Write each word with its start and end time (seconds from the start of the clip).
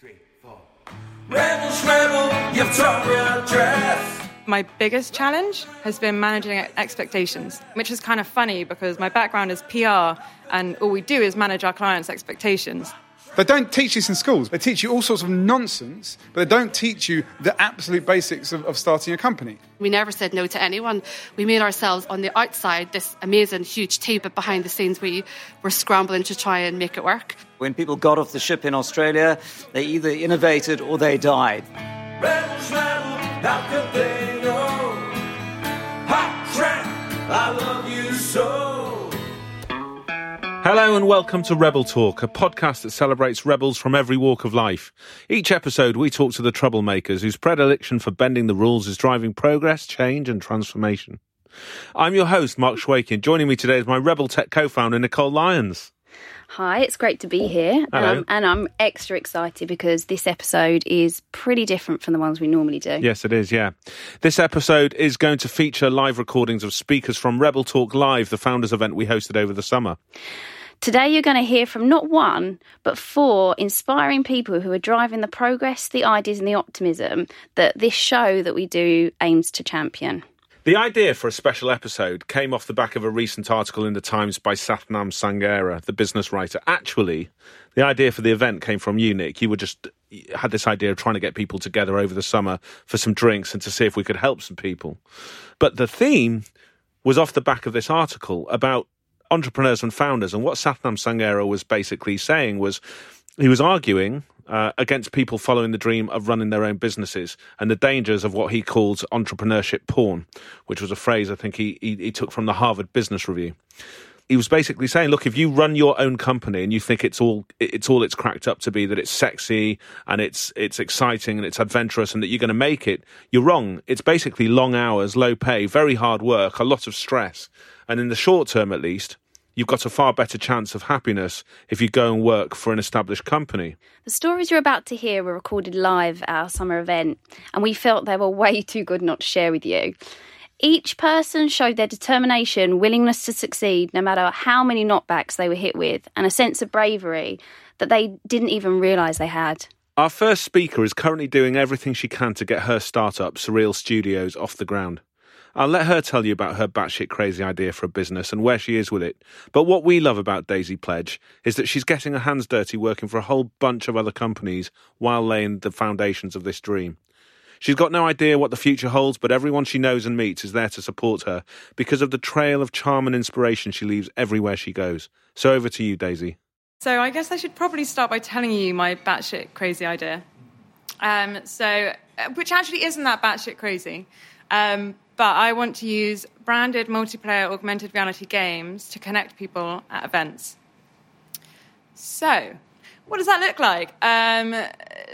three, 0.00 0.16
four. 0.40 0.58
Rebel, 1.28 1.68
you've 2.56 2.74
dress. 3.46 4.28
My 4.46 4.62
biggest 4.78 5.12
challenge 5.12 5.66
has 5.84 5.98
been 5.98 6.18
managing 6.18 6.66
expectations, 6.78 7.60
which 7.74 7.90
is 7.90 8.00
kind 8.00 8.18
of 8.18 8.26
funny 8.26 8.64
because 8.64 8.98
my 8.98 9.10
background 9.10 9.52
is 9.52 9.62
PR 9.68 10.18
and 10.50 10.76
all 10.76 10.88
we 10.88 11.02
do 11.02 11.20
is 11.20 11.36
manage 11.36 11.64
our 11.64 11.74
clients' 11.74 12.08
expectations. 12.08 12.90
They 13.36 13.44
don't 13.44 13.72
teach 13.72 13.94
this 13.94 14.08
in 14.08 14.14
schools. 14.14 14.48
They 14.48 14.58
teach 14.58 14.82
you 14.82 14.90
all 14.90 15.02
sorts 15.02 15.22
of 15.22 15.28
nonsense, 15.28 16.18
but 16.32 16.48
they 16.48 16.56
don't 16.56 16.74
teach 16.74 17.08
you 17.08 17.24
the 17.40 17.60
absolute 17.60 18.04
basics 18.04 18.52
of, 18.52 18.64
of 18.66 18.76
starting 18.76 19.14
a 19.14 19.16
company. 19.16 19.58
We 19.78 19.88
never 19.88 20.10
said 20.10 20.34
no 20.34 20.46
to 20.48 20.62
anyone. 20.62 21.02
We 21.36 21.44
made 21.44 21.62
ourselves 21.62 22.06
on 22.06 22.22
the 22.22 22.36
outside 22.36 22.92
this 22.92 23.16
amazing, 23.22 23.64
huge 23.64 24.00
team, 24.00 24.20
but 24.22 24.34
behind 24.34 24.64
the 24.64 24.68
scenes, 24.68 25.00
we 25.00 25.24
were 25.62 25.70
scrambling 25.70 26.24
to 26.24 26.34
try 26.34 26.60
and 26.60 26.78
make 26.78 26.96
it 26.96 27.04
work. 27.04 27.36
When 27.58 27.72
people 27.72 27.96
got 27.96 28.18
off 28.18 28.32
the 28.32 28.40
ship 28.40 28.64
in 28.64 28.74
Australia, 28.74 29.38
they 29.72 29.84
either 29.84 30.10
innovated 30.10 30.80
or 30.80 30.98
they 30.98 31.16
died. 31.16 31.64
Rebels, 32.20 32.72
rebel, 32.72 33.10
Hello 40.72 40.94
and 40.94 41.08
welcome 41.08 41.42
to 41.42 41.56
Rebel 41.56 41.82
Talk, 41.82 42.22
a 42.22 42.28
podcast 42.28 42.82
that 42.82 42.92
celebrates 42.92 43.44
rebels 43.44 43.76
from 43.76 43.92
every 43.92 44.16
walk 44.16 44.44
of 44.44 44.54
life. 44.54 44.92
Each 45.28 45.50
episode, 45.50 45.96
we 45.96 46.10
talk 46.10 46.32
to 46.34 46.42
the 46.42 46.52
troublemakers 46.52 47.22
whose 47.22 47.36
predilection 47.36 47.98
for 47.98 48.12
bending 48.12 48.46
the 48.46 48.54
rules 48.54 48.86
is 48.86 48.96
driving 48.96 49.34
progress, 49.34 49.84
change, 49.84 50.28
and 50.28 50.40
transformation. 50.40 51.18
I'm 51.96 52.14
your 52.14 52.26
host, 52.26 52.56
Mark 52.56 52.78
Schwakin. 52.78 53.20
Joining 53.20 53.48
me 53.48 53.56
today 53.56 53.78
is 53.78 53.86
my 53.88 53.96
Rebel 53.96 54.28
Tech 54.28 54.50
co-founder, 54.50 55.00
Nicole 55.00 55.32
Lyons. 55.32 55.90
Hi, 56.50 56.78
it's 56.82 56.96
great 56.96 57.18
to 57.20 57.26
be 57.26 57.48
here. 57.48 57.84
Um, 57.92 58.24
and 58.28 58.46
I'm 58.46 58.68
extra 58.78 59.16
excited 59.16 59.66
because 59.66 60.04
this 60.04 60.28
episode 60.28 60.84
is 60.86 61.20
pretty 61.32 61.64
different 61.64 62.00
from 62.00 62.12
the 62.12 62.20
ones 62.20 62.40
we 62.40 62.46
normally 62.46 62.78
do. 62.78 63.00
Yes, 63.02 63.24
it 63.24 63.32
is, 63.32 63.50
yeah. 63.50 63.70
This 64.20 64.38
episode 64.38 64.94
is 64.94 65.16
going 65.16 65.38
to 65.38 65.48
feature 65.48 65.90
live 65.90 66.16
recordings 66.16 66.62
of 66.62 66.72
speakers 66.72 67.16
from 67.16 67.40
Rebel 67.40 67.64
Talk 67.64 67.92
Live, 67.92 68.30
the 68.30 68.38
founders 68.38 68.72
event 68.72 68.94
we 68.94 69.06
hosted 69.06 69.36
over 69.36 69.52
the 69.52 69.64
summer. 69.64 69.96
Today, 70.80 71.10
you're 71.10 71.20
going 71.20 71.36
to 71.36 71.42
hear 71.42 71.66
from 71.66 71.90
not 71.90 72.08
one, 72.08 72.58
but 72.84 72.96
four 72.96 73.54
inspiring 73.58 74.24
people 74.24 74.60
who 74.60 74.72
are 74.72 74.78
driving 74.78 75.20
the 75.20 75.28
progress, 75.28 75.88
the 75.88 76.04
ideas, 76.04 76.38
and 76.38 76.48
the 76.48 76.54
optimism 76.54 77.26
that 77.56 77.78
this 77.78 77.92
show 77.92 78.42
that 78.42 78.54
we 78.54 78.64
do 78.64 79.10
aims 79.20 79.50
to 79.52 79.62
champion. 79.62 80.24
The 80.64 80.76
idea 80.76 81.12
for 81.12 81.28
a 81.28 81.32
special 81.32 81.70
episode 81.70 82.28
came 82.28 82.54
off 82.54 82.66
the 82.66 82.72
back 82.72 82.96
of 82.96 83.04
a 83.04 83.10
recent 83.10 83.50
article 83.50 83.84
in 83.84 83.92
the 83.92 84.00
Times 84.00 84.38
by 84.38 84.54
Sathnam 84.54 85.10
Sanghera, 85.10 85.82
the 85.82 85.92
business 85.92 86.32
writer. 86.32 86.60
Actually, 86.66 87.28
the 87.74 87.84
idea 87.84 88.10
for 88.10 88.22
the 88.22 88.32
event 88.32 88.62
came 88.62 88.78
from 88.78 88.98
you, 88.98 89.12
Nick. 89.12 89.42
You 89.42 89.50
were 89.50 89.56
just 89.56 89.86
had 90.34 90.50
this 90.50 90.66
idea 90.66 90.90
of 90.90 90.96
trying 90.96 91.14
to 91.14 91.20
get 91.20 91.34
people 91.34 91.58
together 91.58 91.98
over 91.98 92.14
the 92.14 92.22
summer 92.22 92.58
for 92.86 92.96
some 92.96 93.12
drinks 93.12 93.52
and 93.52 93.60
to 93.62 93.70
see 93.70 93.84
if 93.84 93.96
we 93.96 94.04
could 94.04 94.16
help 94.16 94.40
some 94.40 94.56
people. 94.56 94.96
But 95.58 95.76
the 95.76 95.86
theme 95.86 96.44
was 97.04 97.18
off 97.18 97.34
the 97.34 97.42
back 97.42 97.66
of 97.66 97.74
this 97.74 97.90
article 97.90 98.48
about 98.48 98.86
entrepreneurs 99.30 99.82
and 99.82 99.92
founders. 99.92 100.34
And 100.34 100.42
what 100.42 100.56
Sathnam 100.56 100.96
Sanghera 100.96 101.46
was 101.46 101.62
basically 101.62 102.16
saying 102.16 102.58
was 102.58 102.80
he 103.38 103.48
was 103.48 103.60
arguing 103.60 104.24
uh, 104.50 104.72
against 104.78 105.12
people 105.12 105.38
following 105.38 105.70
the 105.70 105.78
dream 105.78 106.10
of 106.10 106.28
running 106.28 106.50
their 106.50 106.64
own 106.64 106.76
businesses 106.76 107.36
and 107.58 107.70
the 107.70 107.76
dangers 107.76 108.24
of 108.24 108.34
what 108.34 108.52
he 108.52 108.62
calls 108.62 109.04
entrepreneurship 109.12 109.86
porn, 109.86 110.26
which 110.66 110.82
was 110.82 110.90
a 110.90 110.96
phrase 110.96 111.30
I 111.30 111.36
think 111.36 111.56
he, 111.56 111.78
he, 111.80 111.96
he 111.96 112.12
took 112.12 112.32
from 112.32 112.46
the 112.46 112.54
Harvard 112.54 112.92
Business 112.92 113.28
Review. 113.28 113.54
He 114.28 114.36
was 114.36 114.46
basically 114.46 114.86
saying, 114.86 115.10
look, 115.10 115.26
if 115.26 115.36
you 115.36 115.50
run 115.50 115.74
your 115.74 116.00
own 116.00 116.16
company 116.16 116.62
and 116.62 116.72
you 116.72 116.78
think 116.78 117.02
it's 117.02 117.20
all 117.20 117.46
it's 117.58 117.90
all 117.90 118.04
it's 118.04 118.14
cracked 118.14 118.46
up 118.46 118.60
to 118.60 118.70
be, 118.70 118.86
that 118.86 118.96
it's 118.96 119.10
sexy 119.10 119.76
and 120.06 120.20
it's 120.20 120.52
it's 120.54 120.78
exciting 120.78 121.36
and 121.36 121.44
it's 121.44 121.58
adventurous 121.58 122.14
and 122.14 122.22
that 122.22 122.28
you're 122.28 122.38
going 122.38 122.46
to 122.46 122.54
make 122.54 122.86
it, 122.86 123.02
you're 123.32 123.42
wrong. 123.42 123.82
It's 123.88 124.00
basically 124.00 124.46
long 124.46 124.76
hours, 124.76 125.16
low 125.16 125.34
pay, 125.34 125.66
very 125.66 125.96
hard 125.96 126.22
work, 126.22 126.60
a 126.60 126.64
lot 126.64 126.86
of 126.86 126.94
stress, 126.94 127.48
and 127.88 127.98
in 127.98 128.08
the 128.08 128.14
short 128.14 128.46
term, 128.46 128.72
at 128.72 128.80
least, 128.80 129.16
you've 129.54 129.66
got 129.66 129.86
a 129.86 129.90
far 129.90 130.12
better 130.12 130.38
chance 130.38 130.74
of 130.74 130.84
happiness 130.84 131.44
if 131.68 131.80
you 131.80 131.88
go 131.88 132.12
and 132.12 132.22
work 132.22 132.54
for 132.54 132.72
an 132.72 132.78
established 132.78 133.24
company. 133.24 133.76
The 134.04 134.10
stories 134.10 134.50
you're 134.50 134.58
about 134.58 134.86
to 134.86 134.96
hear 134.96 135.22
were 135.22 135.34
recorded 135.34 135.74
live 135.74 136.22
at 136.22 136.28
our 136.28 136.48
summer 136.48 136.78
event, 136.78 137.18
and 137.54 137.62
we 137.62 137.72
felt 137.72 138.06
they 138.06 138.16
were 138.16 138.28
way 138.28 138.62
too 138.62 138.84
good 138.84 139.02
not 139.02 139.20
to 139.20 139.26
share 139.26 139.52
with 139.52 139.64
you. 139.66 139.94
Each 140.62 140.96
person 140.98 141.48
showed 141.48 141.76
their 141.76 141.86
determination, 141.86 142.80
willingness 142.80 143.24
to 143.24 143.32
succeed, 143.32 143.94
no 143.94 144.02
matter 144.02 144.30
how 144.30 144.62
many 144.62 144.84
knockbacks 144.84 145.36
they 145.36 145.48
were 145.48 145.54
hit 145.54 145.74
with, 145.74 146.06
and 146.16 146.26
a 146.26 146.30
sense 146.30 146.60
of 146.60 146.70
bravery 146.70 147.40
that 147.78 147.88
they 147.88 148.18
didn't 148.26 148.50
even 148.50 148.78
realise 148.78 149.16
they 149.16 149.26
had. 149.26 149.66
Our 149.96 150.10
first 150.10 150.44
speaker 150.44 150.84
is 150.84 150.94
currently 150.94 151.26
doing 151.26 151.56
everything 151.56 151.94
she 151.94 152.08
can 152.08 152.34
to 152.34 152.44
get 152.44 152.62
her 152.62 152.78
startup, 152.78 153.34
Surreal 153.34 153.74
Studios, 153.74 154.36
off 154.36 154.56
the 154.56 154.64
ground. 154.64 155.00
I'll 155.54 155.68
let 155.68 155.86
her 155.86 156.00
tell 156.00 156.24
you 156.24 156.32
about 156.32 156.56
her 156.56 156.68
batshit 156.68 157.08
crazy 157.08 157.42
idea 157.42 157.72
for 157.72 157.86
a 157.86 157.88
business 157.88 158.32
and 158.32 158.42
where 158.42 158.58
she 158.58 158.76
is 158.76 158.92
with 158.92 159.02
it. 159.02 159.22
But 159.52 159.64
what 159.64 159.84
we 159.84 160.00
love 160.00 160.18
about 160.18 160.46
Daisy 160.46 160.76
Pledge 160.76 161.20
is 161.44 161.56
that 161.56 161.68
she's 161.68 161.84
getting 161.84 162.12
her 162.12 162.20
hands 162.20 162.46
dirty 162.46 162.76
working 162.76 163.08
for 163.08 163.18
a 163.18 163.22
whole 163.22 163.50
bunch 163.58 163.88
of 163.88 163.96
other 163.96 164.12
companies 164.12 164.70
while 164.98 165.26
laying 165.26 165.58
the 165.58 165.70
foundations 165.70 166.36
of 166.36 166.44
this 166.44 166.60
dream. 166.60 166.96
She's 167.58 167.74
got 167.74 167.92
no 167.92 168.06
idea 168.06 168.38
what 168.38 168.50
the 168.50 168.56
future 168.56 168.88
holds, 168.88 169.18
but 169.18 169.30
everyone 169.30 169.64
she 169.64 169.78
knows 169.78 170.06
and 170.06 170.16
meets 170.16 170.44
is 170.44 170.52
there 170.52 170.70
to 170.70 170.80
support 170.80 171.24
her 171.24 171.44
because 171.76 172.00
of 172.00 172.10
the 172.10 172.16
trail 172.16 172.62
of 172.62 172.72
charm 172.72 173.06
and 173.06 173.14
inspiration 173.14 173.70
she 173.70 173.84
leaves 173.84 174.08
everywhere 174.16 174.56
she 174.56 174.72
goes. 174.72 175.10
So 175.34 175.52
over 175.52 175.68
to 175.68 175.84
you, 175.84 175.96
Daisy. 175.96 176.38
So 176.80 177.00
I 177.00 177.10
guess 177.10 177.30
I 177.30 177.36
should 177.36 177.54
probably 177.54 177.84
start 177.84 178.08
by 178.08 178.18
telling 178.18 178.50
you 178.50 178.72
my 178.72 178.94
batshit 178.94 179.52
crazy 179.52 179.84
idea. 179.84 180.22
Um, 181.00 181.44
so, 181.44 181.92
uh, 182.16 182.30
which 182.34 182.52
actually 182.52 182.84
isn't 182.84 183.04
that 183.04 183.22
batshit 183.22 183.58
crazy. 183.58 184.06
Um, 184.50 184.94
but 185.16 185.36
I 185.36 185.52
want 185.52 185.76
to 185.76 185.86
use 185.86 186.26
branded 186.44 186.86
multiplayer 186.86 187.50
augmented 187.50 187.92
reality 187.94 188.24
games 188.24 188.88
to 188.88 188.98
connect 188.98 189.36
people 189.36 189.82
at 189.90 190.04
events. 190.04 190.56
So, 191.94 192.56
what 193.06 193.18
does 193.18 193.26
that 193.26 193.40
look 193.40 193.58
like? 193.58 193.92
Um, 194.02 194.54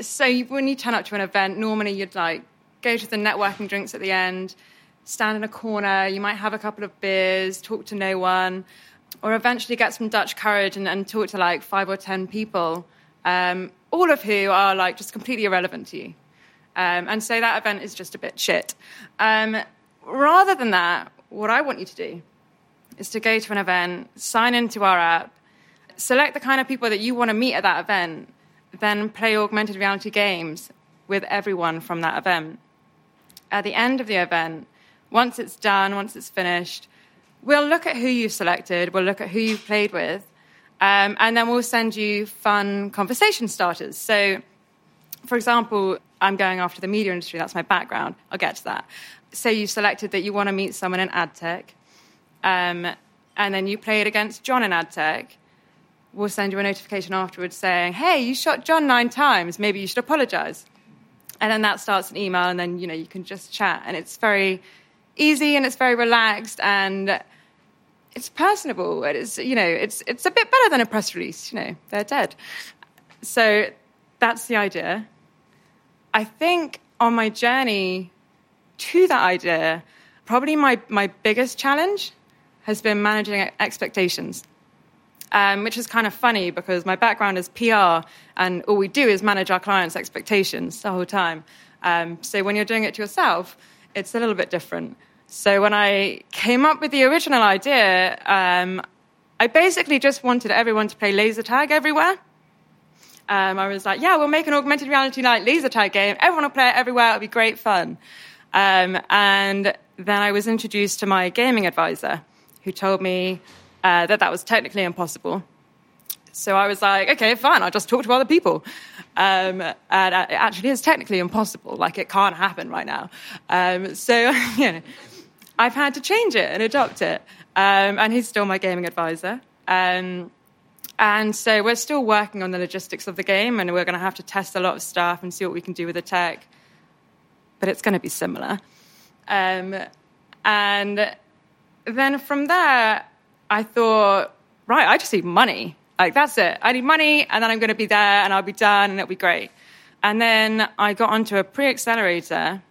so, 0.00 0.24
you, 0.24 0.44
when 0.44 0.68
you 0.68 0.76
turn 0.76 0.94
up 0.94 1.04
to 1.06 1.14
an 1.16 1.20
event, 1.20 1.58
normally 1.58 1.90
you'd 1.90 2.14
like 2.14 2.42
go 2.82 2.96
to 2.96 3.06
the 3.10 3.16
networking 3.16 3.68
drinks 3.68 3.94
at 3.94 4.00
the 4.00 4.12
end, 4.12 4.54
stand 5.04 5.36
in 5.36 5.44
a 5.44 5.48
corner, 5.48 6.06
you 6.06 6.20
might 6.20 6.34
have 6.34 6.54
a 6.54 6.58
couple 6.58 6.84
of 6.84 7.00
beers, 7.00 7.60
talk 7.60 7.84
to 7.86 7.94
no 7.96 8.18
one, 8.18 8.64
or 9.22 9.34
eventually 9.34 9.74
get 9.74 9.92
some 9.94 10.08
Dutch 10.08 10.36
courage 10.36 10.76
and, 10.76 10.86
and 10.86 11.08
talk 11.08 11.28
to 11.28 11.38
like 11.38 11.62
five 11.62 11.88
or 11.88 11.96
ten 11.96 12.28
people, 12.28 12.86
um, 13.24 13.72
all 13.90 14.10
of 14.10 14.22
who 14.22 14.50
are 14.50 14.74
like 14.74 14.96
just 14.96 15.12
completely 15.12 15.44
irrelevant 15.44 15.88
to 15.88 15.96
you. 15.96 16.14
Um, 16.76 17.08
and 17.08 17.22
so 17.22 17.40
that 17.40 17.56
event 17.58 17.82
is 17.82 17.94
just 17.94 18.14
a 18.14 18.18
bit 18.18 18.38
shit. 18.38 18.74
Um, 19.18 19.56
rather 20.04 20.54
than 20.54 20.70
that, 20.70 21.10
what 21.30 21.48
I 21.48 21.62
want 21.62 21.78
you 21.78 21.86
to 21.86 21.96
do 21.96 22.22
is 22.98 23.10
to 23.10 23.20
go 23.20 23.38
to 23.38 23.52
an 23.52 23.58
event, 23.58 24.10
sign 24.20 24.54
into 24.54 24.84
our 24.84 24.98
app, 24.98 25.32
select 25.96 26.34
the 26.34 26.40
kind 26.40 26.60
of 26.60 26.68
people 26.68 26.90
that 26.90 27.00
you 27.00 27.14
want 27.14 27.30
to 27.30 27.34
meet 27.34 27.54
at 27.54 27.62
that 27.62 27.80
event, 27.80 28.32
then 28.78 29.08
play 29.08 29.36
augmented 29.36 29.76
reality 29.76 30.10
games 30.10 30.70
with 31.08 31.24
everyone 31.24 31.80
from 31.80 32.02
that 32.02 32.18
event. 32.18 32.58
At 33.50 33.64
the 33.64 33.74
end 33.74 34.00
of 34.00 34.06
the 34.06 34.16
event, 34.16 34.66
once 35.10 35.38
it's 35.38 35.56
done, 35.56 35.94
once 35.94 36.14
it's 36.14 36.28
finished, 36.28 36.88
we'll 37.42 37.66
look 37.66 37.86
at 37.86 37.96
who 37.96 38.08
you've 38.08 38.32
selected, 38.32 38.92
we'll 38.92 39.04
look 39.04 39.20
at 39.20 39.30
who 39.30 39.40
you've 39.40 39.64
played 39.64 39.92
with, 39.92 40.26
um, 40.80 41.16
and 41.18 41.36
then 41.36 41.48
we'll 41.48 41.62
send 41.62 41.96
you 41.96 42.26
fun 42.26 42.90
conversation 42.90 43.48
starters. 43.48 43.96
So, 43.96 44.42
for 45.24 45.36
example, 45.36 45.98
I'm 46.20 46.36
going 46.36 46.60
after 46.60 46.80
the 46.80 46.88
media 46.88 47.12
industry, 47.12 47.38
that's 47.38 47.54
my 47.54 47.62
background. 47.62 48.14
I'll 48.30 48.38
get 48.38 48.56
to 48.56 48.64
that. 48.64 48.88
So 49.32 49.48
you 49.48 49.66
selected 49.66 50.12
that 50.12 50.20
you 50.20 50.32
want 50.32 50.48
to 50.48 50.52
meet 50.52 50.74
someone 50.74 51.00
in 51.00 51.08
ad 51.10 51.34
tech, 51.34 51.74
um, 52.42 52.86
and 53.36 53.54
then 53.54 53.66
you 53.66 53.76
play 53.76 54.00
it 54.00 54.06
against 54.06 54.42
John 54.42 54.62
in 54.62 54.72
ad 54.72 54.90
tech. 54.90 55.36
We'll 56.12 56.30
send 56.30 56.52
you 56.52 56.58
a 56.58 56.62
notification 56.62 57.12
afterwards 57.12 57.56
saying, 57.56 57.92
hey, 57.92 58.22
you 58.22 58.34
shot 58.34 58.64
John 58.64 58.86
nine 58.86 59.10
times, 59.10 59.58
maybe 59.58 59.80
you 59.80 59.86
should 59.86 59.98
apologize. 59.98 60.64
And 61.38 61.52
then 61.52 61.60
that 61.62 61.80
starts 61.80 62.10
an 62.10 62.16
email, 62.16 62.44
and 62.44 62.58
then 62.58 62.78
you 62.78 62.86
know 62.86 62.94
you 62.94 63.06
can 63.06 63.24
just 63.24 63.52
chat, 63.52 63.82
and 63.86 63.96
it's 63.96 64.16
very 64.16 64.62
easy 65.16 65.56
and 65.56 65.64
it's 65.64 65.76
very 65.76 65.94
relaxed 65.94 66.60
and 66.60 67.20
it's 68.14 68.28
personable. 68.30 69.04
It 69.04 69.16
is, 69.16 69.38
you 69.38 69.54
know, 69.54 69.66
it's 69.66 70.02
it's 70.06 70.24
a 70.24 70.30
bit 70.30 70.50
better 70.50 70.70
than 70.70 70.80
a 70.80 70.86
press 70.86 71.14
release. 71.14 71.52
You 71.52 71.60
know, 71.60 71.76
they're 71.90 72.04
dead. 72.04 72.34
So 73.22 73.68
that's 74.18 74.46
the 74.46 74.56
idea. 74.56 75.06
I 76.16 76.24
think 76.24 76.80
on 76.98 77.12
my 77.12 77.28
journey 77.28 78.10
to 78.78 79.06
that 79.06 79.22
idea, 79.22 79.82
probably 80.24 80.56
my, 80.56 80.80
my 80.88 81.08
biggest 81.22 81.58
challenge 81.58 82.10
has 82.62 82.80
been 82.80 83.02
managing 83.02 83.50
expectations, 83.60 84.42
um, 85.32 85.62
which 85.62 85.76
is 85.76 85.86
kind 85.86 86.06
of 86.06 86.14
funny 86.14 86.50
because 86.50 86.86
my 86.86 86.96
background 86.96 87.36
is 87.36 87.50
PR 87.50 88.08
and 88.38 88.62
all 88.62 88.76
we 88.78 88.88
do 88.88 89.06
is 89.06 89.22
manage 89.22 89.50
our 89.50 89.60
clients' 89.60 89.94
expectations 89.94 90.80
the 90.80 90.90
whole 90.90 91.04
time. 91.04 91.44
Um, 91.82 92.16
so 92.22 92.42
when 92.42 92.56
you're 92.56 92.64
doing 92.64 92.84
it 92.84 92.94
to 92.94 93.02
yourself, 93.02 93.58
it's 93.94 94.14
a 94.14 94.18
little 94.18 94.34
bit 94.34 94.48
different. 94.48 94.96
So 95.26 95.60
when 95.60 95.74
I 95.74 96.22
came 96.32 96.64
up 96.64 96.80
with 96.80 96.92
the 96.92 97.02
original 97.02 97.42
idea, 97.42 98.18
um, 98.24 98.80
I 99.38 99.48
basically 99.48 99.98
just 99.98 100.24
wanted 100.24 100.50
everyone 100.50 100.88
to 100.88 100.96
play 100.96 101.12
laser 101.12 101.42
tag 101.42 101.70
everywhere. 101.70 102.16
Um, 103.28 103.58
I 103.58 103.68
was 103.68 103.84
like, 103.84 104.00
yeah, 104.00 104.16
we'll 104.16 104.28
make 104.28 104.46
an 104.46 104.54
augmented 104.54 104.88
reality 104.88 105.22
like 105.22 105.44
laser 105.44 105.68
tag 105.68 105.92
game. 105.92 106.16
Everyone 106.20 106.44
will 106.44 106.50
play 106.50 106.68
it 106.68 106.76
everywhere. 106.76 107.10
It'll 107.10 107.20
be 107.20 107.28
great 107.28 107.58
fun. 107.58 107.98
Um, 108.52 108.98
and 109.10 109.76
then 109.96 110.22
I 110.22 110.32
was 110.32 110.46
introduced 110.46 111.00
to 111.00 111.06
my 111.06 111.28
gaming 111.28 111.66
advisor, 111.66 112.22
who 112.62 112.72
told 112.72 113.00
me 113.00 113.40
uh, 113.82 114.06
that 114.06 114.20
that 114.20 114.30
was 114.30 114.44
technically 114.44 114.82
impossible. 114.82 115.42
So 116.32 116.54
I 116.54 116.66
was 116.66 116.82
like, 116.82 117.08
okay, 117.10 117.34
fine, 117.34 117.62
I'll 117.62 117.70
just 117.70 117.88
talk 117.88 118.04
to 118.04 118.12
other 118.12 118.26
people. 118.26 118.62
Um, 119.16 119.62
and 119.62 120.14
it 120.14 120.32
actually 120.32 120.68
is 120.68 120.82
technically 120.82 121.18
impossible. 121.18 121.76
Like, 121.76 121.96
it 121.96 122.10
can't 122.10 122.36
happen 122.36 122.68
right 122.68 122.84
now. 122.84 123.08
Um, 123.48 123.94
so, 123.94 124.30
you 124.58 124.72
know, 124.72 124.82
I've 125.58 125.74
had 125.74 125.94
to 125.94 126.00
change 126.02 126.34
it 126.34 126.50
and 126.50 126.62
adopt 126.62 127.00
it. 127.00 127.22
Um, 127.56 127.98
and 127.98 128.12
he's 128.12 128.28
still 128.28 128.44
my 128.44 128.58
gaming 128.58 128.84
advisor. 128.84 129.40
Um, 129.66 130.30
and 130.98 131.34
so 131.36 131.62
we're 131.62 131.76
still 131.76 132.04
working 132.04 132.42
on 132.42 132.50
the 132.50 132.58
logistics 132.58 133.06
of 133.06 133.16
the 133.16 133.22
game, 133.22 133.60
and 133.60 133.72
we're 133.72 133.84
going 133.84 133.94
to 133.94 134.00
have 134.00 134.14
to 134.14 134.22
test 134.22 134.56
a 134.56 134.60
lot 134.60 134.76
of 134.76 134.82
stuff 134.82 135.22
and 135.22 135.32
see 135.32 135.44
what 135.44 135.52
we 135.52 135.60
can 135.60 135.74
do 135.74 135.86
with 135.86 135.94
the 135.94 136.02
tech. 136.02 136.46
But 137.60 137.68
it's 137.68 137.82
going 137.82 137.94
to 137.94 138.00
be 138.00 138.08
similar. 138.08 138.58
Um, 139.28 139.74
and 140.44 141.16
then 141.84 142.18
from 142.18 142.46
there, 142.46 143.04
I 143.50 143.62
thought, 143.62 144.34
right, 144.66 144.88
I 144.88 144.98
just 144.98 145.12
need 145.12 145.24
money. 145.24 145.76
Like, 145.98 146.14
that's 146.14 146.36
it. 146.38 146.58
I 146.62 146.72
need 146.72 146.84
money, 146.84 147.26
and 147.28 147.42
then 147.42 147.50
I'm 147.50 147.58
going 147.58 147.68
to 147.68 147.74
be 147.74 147.86
there, 147.86 147.98
and 147.98 148.32
I'll 148.32 148.42
be 148.42 148.52
done, 148.52 148.90
and 148.90 148.98
it'll 148.98 149.08
be 149.08 149.16
great. 149.16 149.50
And 150.02 150.20
then 150.20 150.68
I 150.78 150.94
got 150.94 151.10
onto 151.10 151.36
a 151.36 151.44
pre 151.44 151.66
accelerator, 151.68 152.62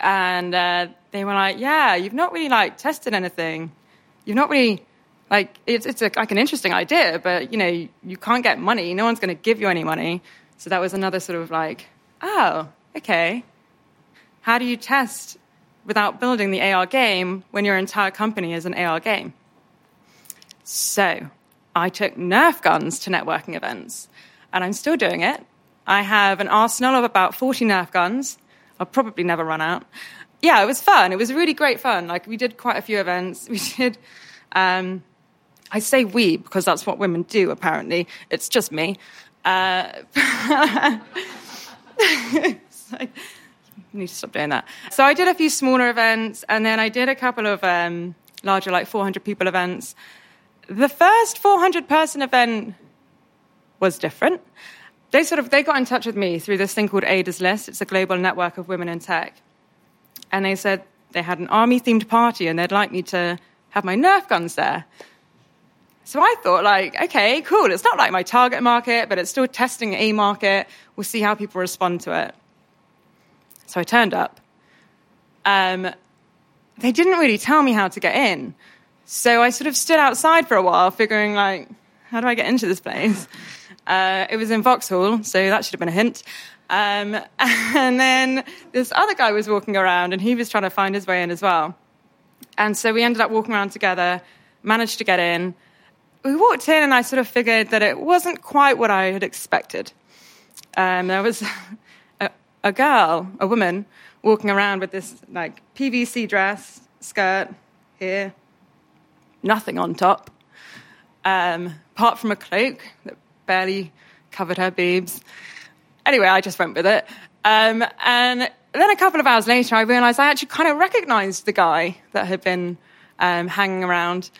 and 0.00 0.54
uh, 0.54 0.88
they 1.12 1.24
were 1.24 1.34
like, 1.34 1.58
yeah, 1.58 1.94
you've 1.94 2.12
not 2.12 2.32
really 2.32 2.48
like 2.48 2.76
tested 2.76 3.14
anything. 3.14 3.72
You've 4.24 4.36
not 4.36 4.50
really 4.50 4.84
like 5.32 5.58
it's 5.66 5.86
it's 5.86 6.02
a, 6.02 6.10
like 6.14 6.30
an 6.30 6.36
interesting 6.36 6.74
idea, 6.74 7.18
but 7.18 7.50
you 7.52 7.58
know 7.58 7.88
you, 8.04 8.16
can't 8.18 8.44
get 8.44 8.60
money. 8.60 8.92
No 8.92 9.04
one's 9.06 9.18
going 9.18 9.34
to 9.34 9.42
give 9.42 9.60
you 9.60 9.68
any 9.68 9.82
money. 9.82 10.22
So 10.58 10.68
that 10.68 10.78
was 10.78 10.92
another 10.92 11.20
sort 11.20 11.40
of 11.40 11.50
like, 11.50 11.86
oh, 12.20 12.68
okay. 12.96 13.42
How 14.42 14.58
do 14.58 14.66
you 14.66 14.76
test 14.76 15.38
without 15.86 16.20
building 16.20 16.50
the 16.50 16.60
AR 16.60 16.84
game 16.84 17.44
when 17.50 17.64
your 17.64 17.78
entire 17.78 18.10
company 18.10 18.52
is 18.52 18.66
an 18.66 18.74
AR 18.74 19.00
game? 19.00 19.32
So 20.64 21.30
I 21.74 21.88
took 21.88 22.14
Nerf 22.16 22.60
guns 22.60 22.98
to 23.00 23.10
networking 23.10 23.56
events, 23.56 24.08
and 24.52 24.62
I'm 24.62 24.74
still 24.74 24.98
doing 24.98 25.22
it. 25.22 25.42
I 25.86 26.02
have 26.02 26.40
an 26.40 26.48
arsenal 26.48 26.94
of 26.94 27.04
about 27.04 27.34
40 27.34 27.64
Nerf 27.64 27.90
guns. 27.90 28.36
I'll 28.78 28.86
probably 28.86 29.24
never 29.24 29.44
run 29.44 29.62
out. 29.62 29.84
Yeah, 30.42 30.62
it 30.62 30.66
was 30.66 30.82
fun. 30.82 31.10
It 31.10 31.16
was 31.16 31.32
really 31.32 31.54
great 31.54 31.80
fun. 31.80 32.06
Like 32.06 32.26
we 32.26 32.36
did 32.36 32.58
quite 32.58 32.76
a 32.76 32.82
few 32.82 33.00
events. 33.00 33.48
We 33.48 33.58
did. 33.58 33.96
Um, 34.54 35.02
I 35.72 35.78
say 35.78 36.04
we 36.04 36.36
because 36.36 36.64
that's 36.64 36.86
what 36.86 36.98
women 36.98 37.22
do. 37.22 37.50
Apparently, 37.50 38.06
it's 38.30 38.48
just 38.48 38.70
me. 38.70 38.96
Uh, 39.44 39.90
I 40.14 41.00
need 43.92 44.08
to 44.08 44.14
stop 44.14 44.32
doing 44.32 44.50
that. 44.50 44.66
So 44.90 45.02
I 45.02 45.14
did 45.14 45.28
a 45.28 45.34
few 45.34 45.50
smaller 45.50 45.88
events, 45.88 46.44
and 46.48 46.64
then 46.64 46.78
I 46.78 46.88
did 46.88 47.08
a 47.08 47.14
couple 47.14 47.46
of 47.46 47.64
um, 47.64 48.14
larger, 48.44 48.70
like 48.70 48.86
400 48.86 49.24
people 49.24 49.48
events. 49.48 49.94
The 50.68 50.88
first 50.88 51.38
400 51.38 51.88
person 51.88 52.22
event 52.22 52.74
was 53.80 53.98
different. 53.98 54.40
They 55.10 55.24
sort 55.24 55.38
of 55.38 55.50
they 55.50 55.62
got 55.62 55.76
in 55.76 55.84
touch 55.86 56.06
with 56.06 56.16
me 56.16 56.38
through 56.38 56.58
this 56.58 56.74
thing 56.74 56.88
called 56.88 57.04
Ada's 57.04 57.40
List. 57.40 57.68
It's 57.68 57.80
a 57.80 57.84
global 57.86 58.16
network 58.16 58.58
of 58.58 58.68
women 58.68 58.88
in 58.88 58.98
tech, 58.98 59.40
and 60.30 60.44
they 60.44 60.54
said 60.54 60.84
they 61.12 61.22
had 61.22 61.38
an 61.38 61.48
army 61.48 61.80
themed 61.80 62.08
party 62.08 62.46
and 62.46 62.58
they'd 62.58 62.72
like 62.72 62.90
me 62.90 63.02
to 63.02 63.38
have 63.70 63.84
my 63.84 63.96
Nerf 63.96 64.28
guns 64.28 64.54
there. 64.54 64.84
So 66.04 66.20
I 66.20 66.34
thought, 66.42 66.64
like, 66.64 67.00
okay, 67.04 67.40
cool. 67.42 67.70
It's 67.70 67.84
not 67.84 67.96
like 67.96 68.10
my 68.10 68.22
target 68.22 68.62
market, 68.62 69.08
but 69.08 69.18
it's 69.18 69.30
still 69.30 69.46
testing 69.46 69.94
a 69.94 70.12
market. 70.12 70.66
We'll 70.96 71.04
see 71.04 71.20
how 71.20 71.34
people 71.34 71.60
respond 71.60 72.00
to 72.02 72.26
it. 72.26 72.34
So 73.66 73.80
I 73.80 73.84
turned 73.84 74.12
up. 74.12 74.40
Um, 75.44 75.88
they 76.78 76.92
didn't 76.92 77.18
really 77.18 77.38
tell 77.38 77.62
me 77.62 77.72
how 77.72 77.88
to 77.88 78.00
get 78.00 78.16
in. 78.16 78.54
So 79.04 79.42
I 79.42 79.50
sort 79.50 79.68
of 79.68 79.76
stood 79.76 79.98
outside 79.98 80.48
for 80.48 80.56
a 80.56 80.62
while, 80.62 80.90
figuring, 80.90 81.34
like, 81.34 81.68
how 82.08 82.20
do 82.20 82.26
I 82.26 82.34
get 82.34 82.46
into 82.46 82.66
this 82.66 82.80
place? 82.80 83.28
Uh, 83.84 84.28
it 84.30 84.36
was 84.36 84.52
in 84.52 84.62
Vauxhall, 84.62 85.24
so 85.24 85.50
that 85.50 85.64
should 85.64 85.72
have 85.72 85.80
been 85.80 85.88
a 85.88 85.90
hint. 85.90 86.22
Um, 86.70 87.16
and 87.40 87.98
then 87.98 88.44
this 88.70 88.92
other 88.94 89.12
guy 89.16 89.32
was 89.32 89.48
walking 89.48 89.76
around, 89.76 90.12
and 90.12 90.22
he 90.22 90.36
was 90.36 90.48
trying 90.48 90.62
to 90.62 90.70
find 90.70 90.94
his 90.94 91.04
way 91.04 91.20
in 91.20 91.32
as 91.32 91.42
well. 91.42 91.76
And 92.56 92.76
so 92.76 92.92
we 92.92 93.02
ended 93.02 93.20
up 93.20 93.32
walking 93.32 93.52
around 93.52 93.70
together, 93.70 94.22
managed 94.62 94.98
to 94.98 95.04
get 95.04 95.18
in 95.18 95.56
we 96.24 96.36
walked 96.36 96.68
in 96.68 96.82
and 96.82 96.94
I 96.94 97.02
sort 97.02 97.18
of 97.18 97.28
figured 97.28 97.70
that 97.70 97.82
it 97.82 97.98
wasn't 97.98 98.42
quite 98.42 98.78
what 98.78 98.90
I 98.90 99.06
had 99.06 99.22
expected. 99.22 99.92
Um, 100.76 101.08
there 101.08 101.22
was 101.22 101.42
a, 102.20 102.30
a, 102.62 102.72
girl, 102.72 103.30
a 103.40 103.46
woman, 103.46 103.86
walking 104.22 104.50
around 104.50 104.80
with 104.80 104.92
this 104.92 105.16
like 105.30 105.62
PVC 105.74 106.28
dress, 106.28 106.80
skirt 107.00 107.48
here, 107.98 108.32
nothing 109.42 109.78
on 109.78 109.94
top, 109.94 110.30
um, 111.24 111.74
apart 111.94 112.18
from 112.18 112.30
a 112.30 112.36
cloak 112.36 112.80
that 113.04 113.16
barely 113.46 113.92
covered 114.30 114.58
her 114.58 114.70
boobs. 114.70 115.20
Anyway, 116.06 116.26
I 116.26 116.40
just 116.40 116.58
went 116.58 116.74
with 116.74 116.86
it. 116.86 117.04
Um, 117.44 117.84
and 118.04 118.48
then 118.72 118.90
a 118.90 118.96
couple 118.96 119.20
of 119.20 119.26
hours 119.26 119.46
later, 119.46 119.74
I 119.74 119.82
realized 119.82 120.20
I 120.20 120.26
actually 120.26 120.48
kind 120.48 120.68
of 120.70 120.76
recognized 120.78 121.46
the 121.46 121.52
guy 121.52 121.98
that 122.12 122.26
had 122.26 122.40
been 122.42 122.78
um, 123.18 123.48
hanging 123.48 123.84
around 123.84 124.30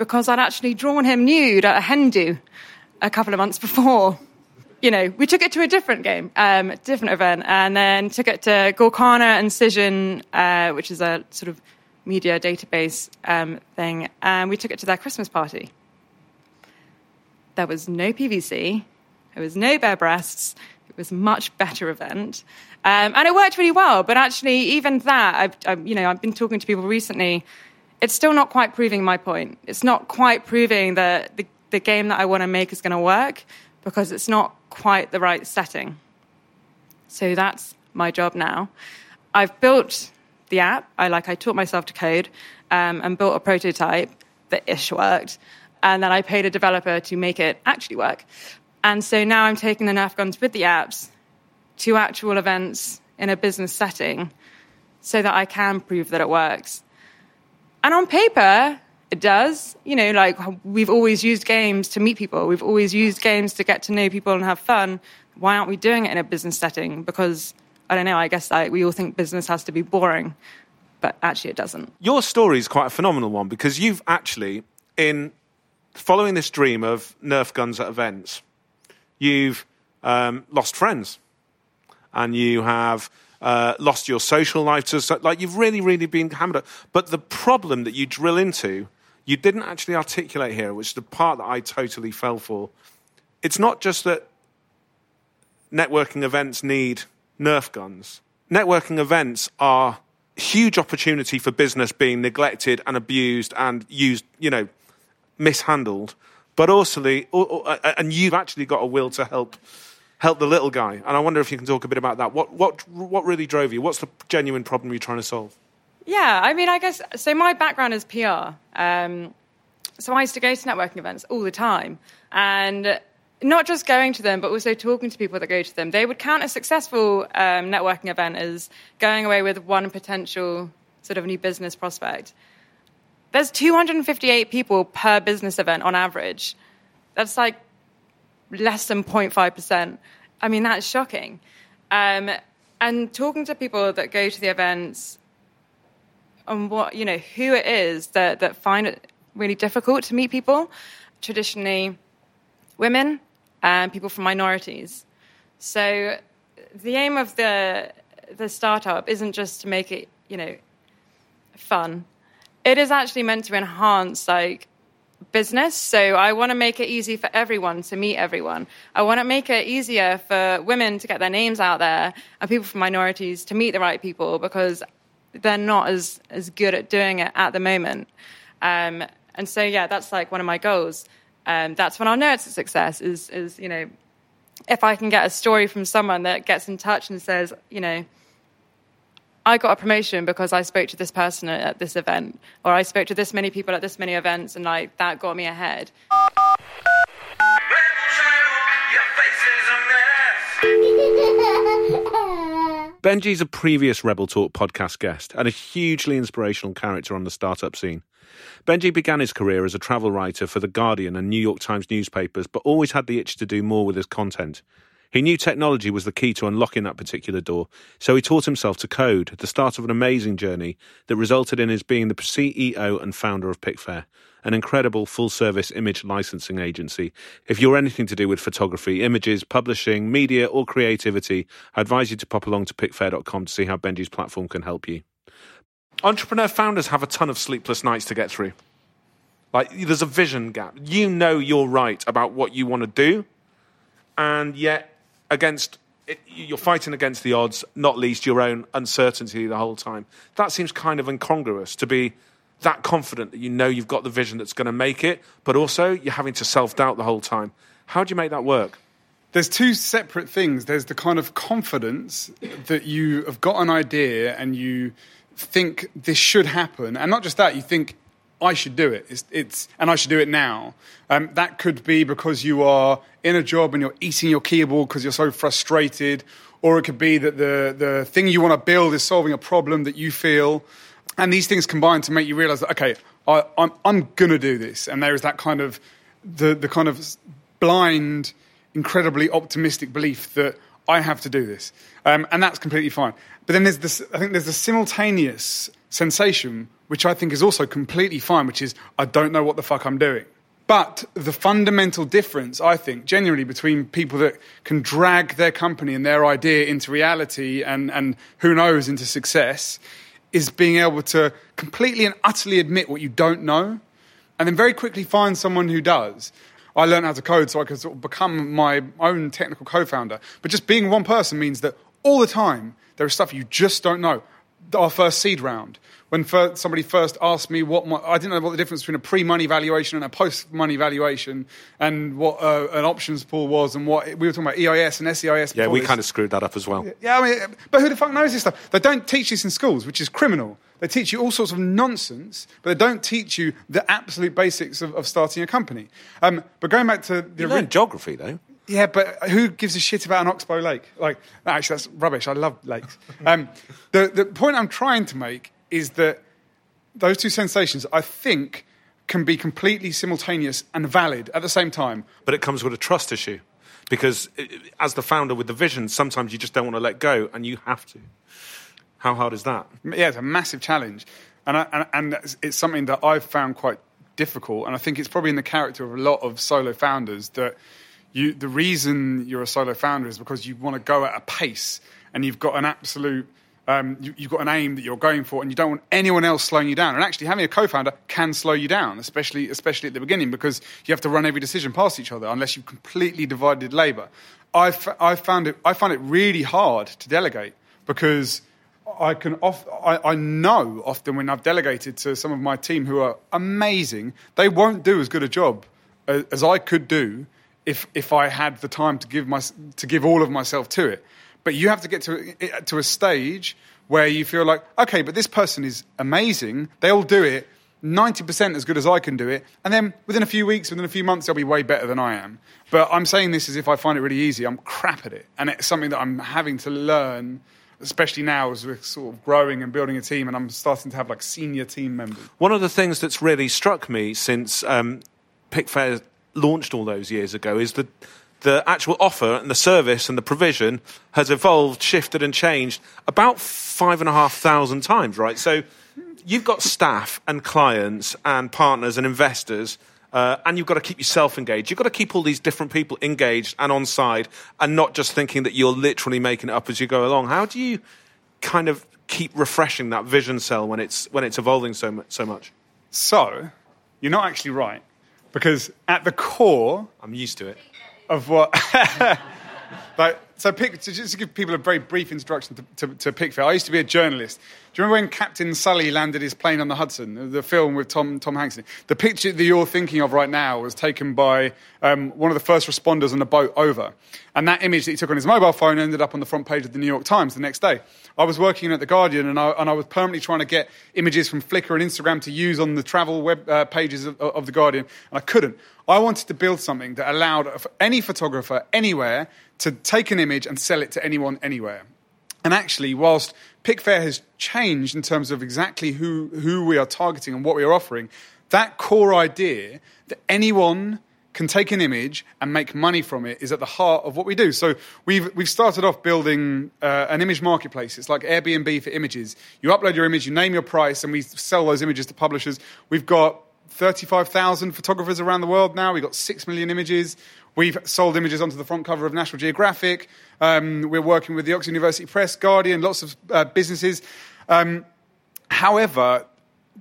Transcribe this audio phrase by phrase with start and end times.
[0.00, 2.38] because I'd actually drawn him nude at a hen do
[3.02, 4.18] a couple of months before.
[4.80, 8.26] You know, we took it to a different game, um, different event, and then took
[8.26, 11.60] it to Gorkana and Cision, uh, which is a sort of
[12.06, 15.68] media database um, thing, and we took it to their Christmas party.
[17.56, 18.82] There was no PVC,
[19.34, 20.54] there was no bare breasts.
[20.88, 22.42] It was a much better event,
[22.84, 24.02] um, and it worked really well.
[24.02, 27.44] But actually, even that, I've, I've, you know, I've been talking to people recently
[28.00, 29.58] it's still not quite proving my point.
[29.66, 32.92] It's not quite proving that the, the game that I want to make is going
[32.92, 33.44] to work
[33.84, 35.98] because it's not quite the right setting.
[37.08, 38.68] So that's my job now.
[39.34, 40.10] I've built
[40.48, 40.90] the app.
[40.98, 42.28] I like I taught myself to code
[42.70, 44.10] um, and built a prototype
[44.50, 45.38] that ish worked,
[45.82, 48.24] and then I paid a developer to make it actually work.
[48.82, 51.08] And so now I'm taking the Nerf guns with the apps
[51.78, 54.32] to actual events in a business setting,
[55.00, 56.82] so that I can prove that it works.
[57.82, 58.78] And on paper,
[59.10, 59.76] it does.
[59.84, 62.46] You know, like we've always used games to meet people.
[62.46, 65.00] We've always used games to get to know people and have fun.
[65.36, 67.02] Why aren't we doing it in a business setting?
[67.02, 67.54] Because
[67.88, 68.16] I don't know.
[68.18, 70.34] I guess like, we all think business has to be boring,
[71.00, 71.92] but actually it doesn't.
[72.00, 74.62] Your story is quite a phenomenal one because you've actually,
[74.96, 75.32] in
[75.94, 78.42] following this dream of Nerf guns at events,
[79.18, 79.66] you've
[80.02, 81.18] um, lost friends,
[82.12, 83.10] and you have
[83.40, 86.56] uh, lost your social life to like you've really, really been hammered.
[86.56, 86.66] Up.
[86.92, 88.88] But the problem that you drill into,
[89.24, 92.70] you didn't actually articulate here, which is the part that I totally fell for.
[93.42, 94.26] It's not just that
[95.72, 97.02] networking events need
[97.38, 98.20] Nerf guns.
[98.50, 100.00] Networking events are
[100.36, 104.68] huge opportunity for business being neglected and abused and used, you know,
[105.38, 106.14] mishandled.
[106.56, 109.56] But also, and you've actually got a will to help
[110.20, 110.94] help the little guy.
[110.94, 112.32] And I wonder if you can talk a bit about that.
[112.32, 113.80] What, what, what really drove you?
[113.82, 115.56] What's the genuine problem you're trying to solve?
[116.06, 117.34] Yeah, I mean, I guess so.
[117.34, 118.54] My background is PR.
[118.74, 119.34] Um,
[119.98, 121.98] so I used to go to networking events all the time.
[122.32, 123.00] And
[123.42, 125.90] not just going to them, but also talking to people that go to them.
[125.90, 131.16] They would count a successful um, networking event as going away with one potential sort
[131.16, 132.34] of new business prospect.
[133.32, 136.56] There's 258 people per business event on average.
[137.14, 137.56] That's like
[138.50, 139.98] less than 0.5%.
[140.42, 141.40] I mean, that's shocking.
[141.90, 142.30] Um,
[142.80, 145.18] and talking to people that go to the events
[146.48, 150.30] and what, you know, who it is that, that find it really difficult to meet
[150.30, 150.70] people,
[151.20, 151.98] traditionally
[152.78, 153.20] women
[153.62, 155.04] and people from minorities.
[155.58, 156.16] So
[156.74, 157.92] the aim of the,
[158.36, 160.56] the startup isn't just to make it, you know,
[161.56, 162.04] fun.
[162.64, 164.68] It is actually meant to enhance like
[165.32, 165.74] business.
[165.74, 168.66] So I want to make it easy for everyone to meet everyone.
[168.94, 172.48] I want to make it easier for women to get their names out there and
[172.48, 174.82] people from minorities to meet the right people because
[175.32, 178.08] they're not as, as good at doing it at the moment.
[178.62, 181.04] Um, and so, yeah, that's like one of my goals.
[181.46, 183.88] Um, that's when I'll know it's a success is, is, you know,
[184.68, 187.80] if I can get a story from someone that gets in touch and says, you
[187.80, 188.04] know,
[189.46, 192.82] I got a promotion because I spoke to this person at this event, or I
[192.82, 195.90] spoke to this many people at this many events, and like that got me ahead.
[203.02, 207.74] Benji's a previous Rebel Talk podcast guest and a hugely inspirational character on the startup
[207.74, 208.02] scene.
[208.66, 211.90] Benji began his career as a travel writer for The Guardian and New York Times
[211.90, 214.60] newspapers, but always had the itch to do more with his content.
[215.10, 217.66] He knew technology was the key to unlocking that particular door,
[217.98, 220.76] so he taught himself to code, the start of an amazing journey
[221.08, 224.06] that resulted in his being the CEO and founder of Picfair,
[224.44, 227.12] an incredible full service image licensing agency.
[227.46, 232.16] If you're anything to do with photography, images, publishing, media, or creativity, I advise you
[232.16, 235.02] to pop along to picfair.com to see how Benji's platform can help you.
[236.04, 238.52] Entrepreneur founders have a ton of sleepless nights to get through.
[239.52, 240.78] Like, there's a vision gap.
[240.84, 243.24] You know you're right about what you want to do,
[244.16, 244.89] and yet
[245.30, 245.78] against
[246.26, 250.06] you're fighting against the odds, not least your own uncertainty the whole time.
[250.36, 252.14] That seems kind of incongruous to be
[252.62, 255.56] that confident that you know you've got the vision that's going to make it, but
[255.56, 257.52] also you're having to self doubt the whole time.
[257.86, 258.78] How do you make that work?
[259.32, 260.64] There's two separate things.
[260.64, 262.30] There's the kind of confidence
[262.66, 264.92] that you have got an idea and you
[265.36, 267.96] think this should happen, and not just that, you think
[268.42, 269.06] I should do it.
[269.08, 270.74] It's, it's and I should do it now.
[271.08, 274.88] Um, that could be because you are in a job and you're eating your keyboard
[274.88, 276.24] because you're so frustrated,
[276.62, 279.38] or it could be that the the thing you want to build is solving a
[279.38, 280.64] problem that you feel,
[281.18, 282.94] and these things combine to make you realize that okay,
[283.28, 285.80] I, I'm I'm gonna do this, and there is that kind of
[286.24, 287.16] the the kind of
[287.60, 288.32] blind,
[288.74, 290.56] incredibly optimistic belief that
[290.88, 291.72] I have to do this,
[292.06, 293.12] um, and that's completely fine.
[293.46, 294.02] But then there's this.
[294.14, 298.74] I think there's a simultaneous sensation which I think is also completely fine, which is
[298.98, 300.24] I don't know what the fuck I'm doing.
[300.66, 306.04] But the fundamental difference, I think, genuinely between people that can drag their company and
[306.04, 309.78] their idea into reality and, and who knows, into success,
[310.32, 313.78] is being able to completely and utterly admit what you don't know
[314.40, 316.32] and then very quickly find someone who does.
[316.74, 319.86] I learned how to code so I could sort of become my own technical co
[319.86, 320.18] founder.
[320.42, 323.84] But just being one person means that all the time there is stuff you just
[323.84, 324.24] don't know.
[324.74, 325.78] Our first seed round,
[326.10, 328.96] when first, somebody first asked me what my, I didn't know what the difference between
[328.96, 331.46] a pre-money valuation and a post-money valuation,
[331.78, 335.16] and what uh, an options pool was, and what we were talking about EIS and
[335.16, 335.56] SEIS.
[335.56, 335.86] Yeah, we this.
[335.86, 336.84] kind of screwed that up as well.
[337.00, 338.70] Yeah, I mean, but who the fuck knows this stuff?
[338.70, 340.58] They don't teach this in schools, which is criminal.
[340.80, 344.82] They teach you all sorts of nonsense, but they don't teach you the absolute basics
[344.82, 345.88] of, of starting a company.
[346.22, 348.38] Um, but going back to the You learned geography though.
[348.66, 350.82] yeah, but who gives a shit about an oxbow lake?
[350.98, 352.26] Like, actually, that's rubbish.
[352.26, 352.98] I love lakes.
[353.26, 353.48] Um,
[353.92, 356.22] the, the point I'm trying to make is that
[356.94, 358.66] those two sensations, I think,
[359.06, 362.04] can be completely simultaneous and valid at the same time.
[362.24, 363.40] but it comes with a trust issue
[363.88, 364.28] because
[364.78, 367.44] as the founder with the vision sometimes you just don't want to let go and
[367.44, 367.98] you have to
[368.98, 371.06] how hard is that Yeah, it's a massive challenge,
[371.46, 373.78] and I, and, and it's- it's something that I've found quite
[374.16, 374.66] difficult.
[374.66, 377.56] And I think it's probably in the character of a lot of solo founders that
[378.12, 381.20] you the reason you're a solo founder is because you want to go at a
[381.20, 381.80] pace
[382.12, 383.26] and you've got an absolute.
[383.68, 386.24] Um, you, you've got an aim that you're going for, and you don't want anyone
[386.24, 386.94] else slowing you down.
[386.94, 390.60] And actually, having a co-founder can slow you down, especially especially at the beginning, because
[390.86, 394.08] you have to run every decision past each other unless you've completely divided labour.
[394.52, 397.54] I've found it I find it really hard to delegate
[397.86, 398.42] because
[398.98, 402.86] I can off, I, I know often when I've delegated to some of my team
[402.86, 405.64] who are amazing, they won't do as good a job
[406.08, 407.26] as, as I could do
[407.66, 409.40] if if I had the time to give my
[409.76, 411.04] to give all of myself to it.
[411.44, 412.34] But you have to get to
[412.66, 413.56] to a stage
[413.88, 416.68] where you feel like, okay, but this person is amazing.
[416.80, 417.48] They all do it
[417.82, 419.44] 90% as good as I can do it.
[419.64, 421.98] And then within a few weeks, within a few months, they'll be way better than
[421.98, 422.38] I am.
[422.70, 424.46] But I'm saying this as if I find it really easy.
[424.46, 425.26] I'm crap at it.
[425.38, 427.40] And it's something that I'm having to learn,
[427.80, 430.96] especially now as we're sort of growing and building a team and I'm starting to
[430.96, 432.18] have like senior team members.
[432.38, 435.00] One of the things that's really struck me since um,
[435.50, 436.00] Picfair
[436.34, 437.88] launched all those years ago is that
[438.40, 440.80] the actual offer and the service and the provision
[441.12, 445.38] has evolved, shifted, and changed about five and a half thousand times, right?
[445.38, 445.62] So
[446.24, 449.78] you've got staff and clients and partners and investors.
[450.12, 451.70] Uh, and you've got to keep yourself engaged.
[451.70, 454.26] You've got to keep all these different people engaged and on side,
[454.58, 457.28] and not just thinking that you're literally making it up as you go along.
[457.28, 457.78] How do you
[458.40, 462.52] kind of keep refreshing that vision cell when it's when it's evolving so so much?
[462.90, 463.50] So,
[464.00, 464.82] you're not actually right.
[465.32, 467.58] Because at the core I'm used to it.
[468.10, 468.52] Of what.
[469.96, 473.44] like, so, pick, to just give people a very brief introduction to, to, to Picfair,
[473.44, 474.40] I used to be a journalist.
[474.72, 477.88] Do you remember when Captain Sully landed his plane on the Hudson, the film with
[477.88, 478.56] Tom, Tom Hanks?
[478.86, 482.44] The picture that you're thinking of right now was taken by um, one of the
[482.44, 483.92] first responders on a boat over.
[484.36, 486.46] And that image that he took on his mobile phone ended up on the front
[486.46, 487.80] page of the New York Times the next day.
[488.16, 490.68] I was working at The Guardian and I, and I was permanently trying to get
[490.94, 494.46] images from Flickr and Instagram to use on the travel web uh, pages of, of
[494.46, 495.58] The Guardian, and I couldn't.
[495.88, 497.48] I wanted to build something that allowed
[497.80, 501.82] any photographer anywhere to take an image and sell it to anyone anywhere.
[502.44, 507.34] And actually, whilst Picfair has changed in terms of exactly who, who we are targeting
[507.34, 508.08] and what we are offering,
[508.50, 510.98] that core idea that anyone
[511.32, 514.26] can take an image and make money from it is at the heart of what
[514.26, 514.50] we do.
[514.50, 514.74] So
[515.06, 517.98] we've, we've started off building uh, an image marketplace.
[517.98, 519.36] It's like Airbnb for images.
[519.62, 522.58] You upload your image, you name your price, and we sell those images to publishers.
[522.88, 525.92] We've got 35,000 photographers around the world now.
[525.92, 527.16] We've got 6 million images.
[527.56, 530.08] We've sold images onto the front cover of National Geographic.
[530.40, 534.02] Um, we're working with the Oxford University Press, Guardian, lots of uh, businesses.
[534.48, 534.84] Um,
[535.50, 536.26] however,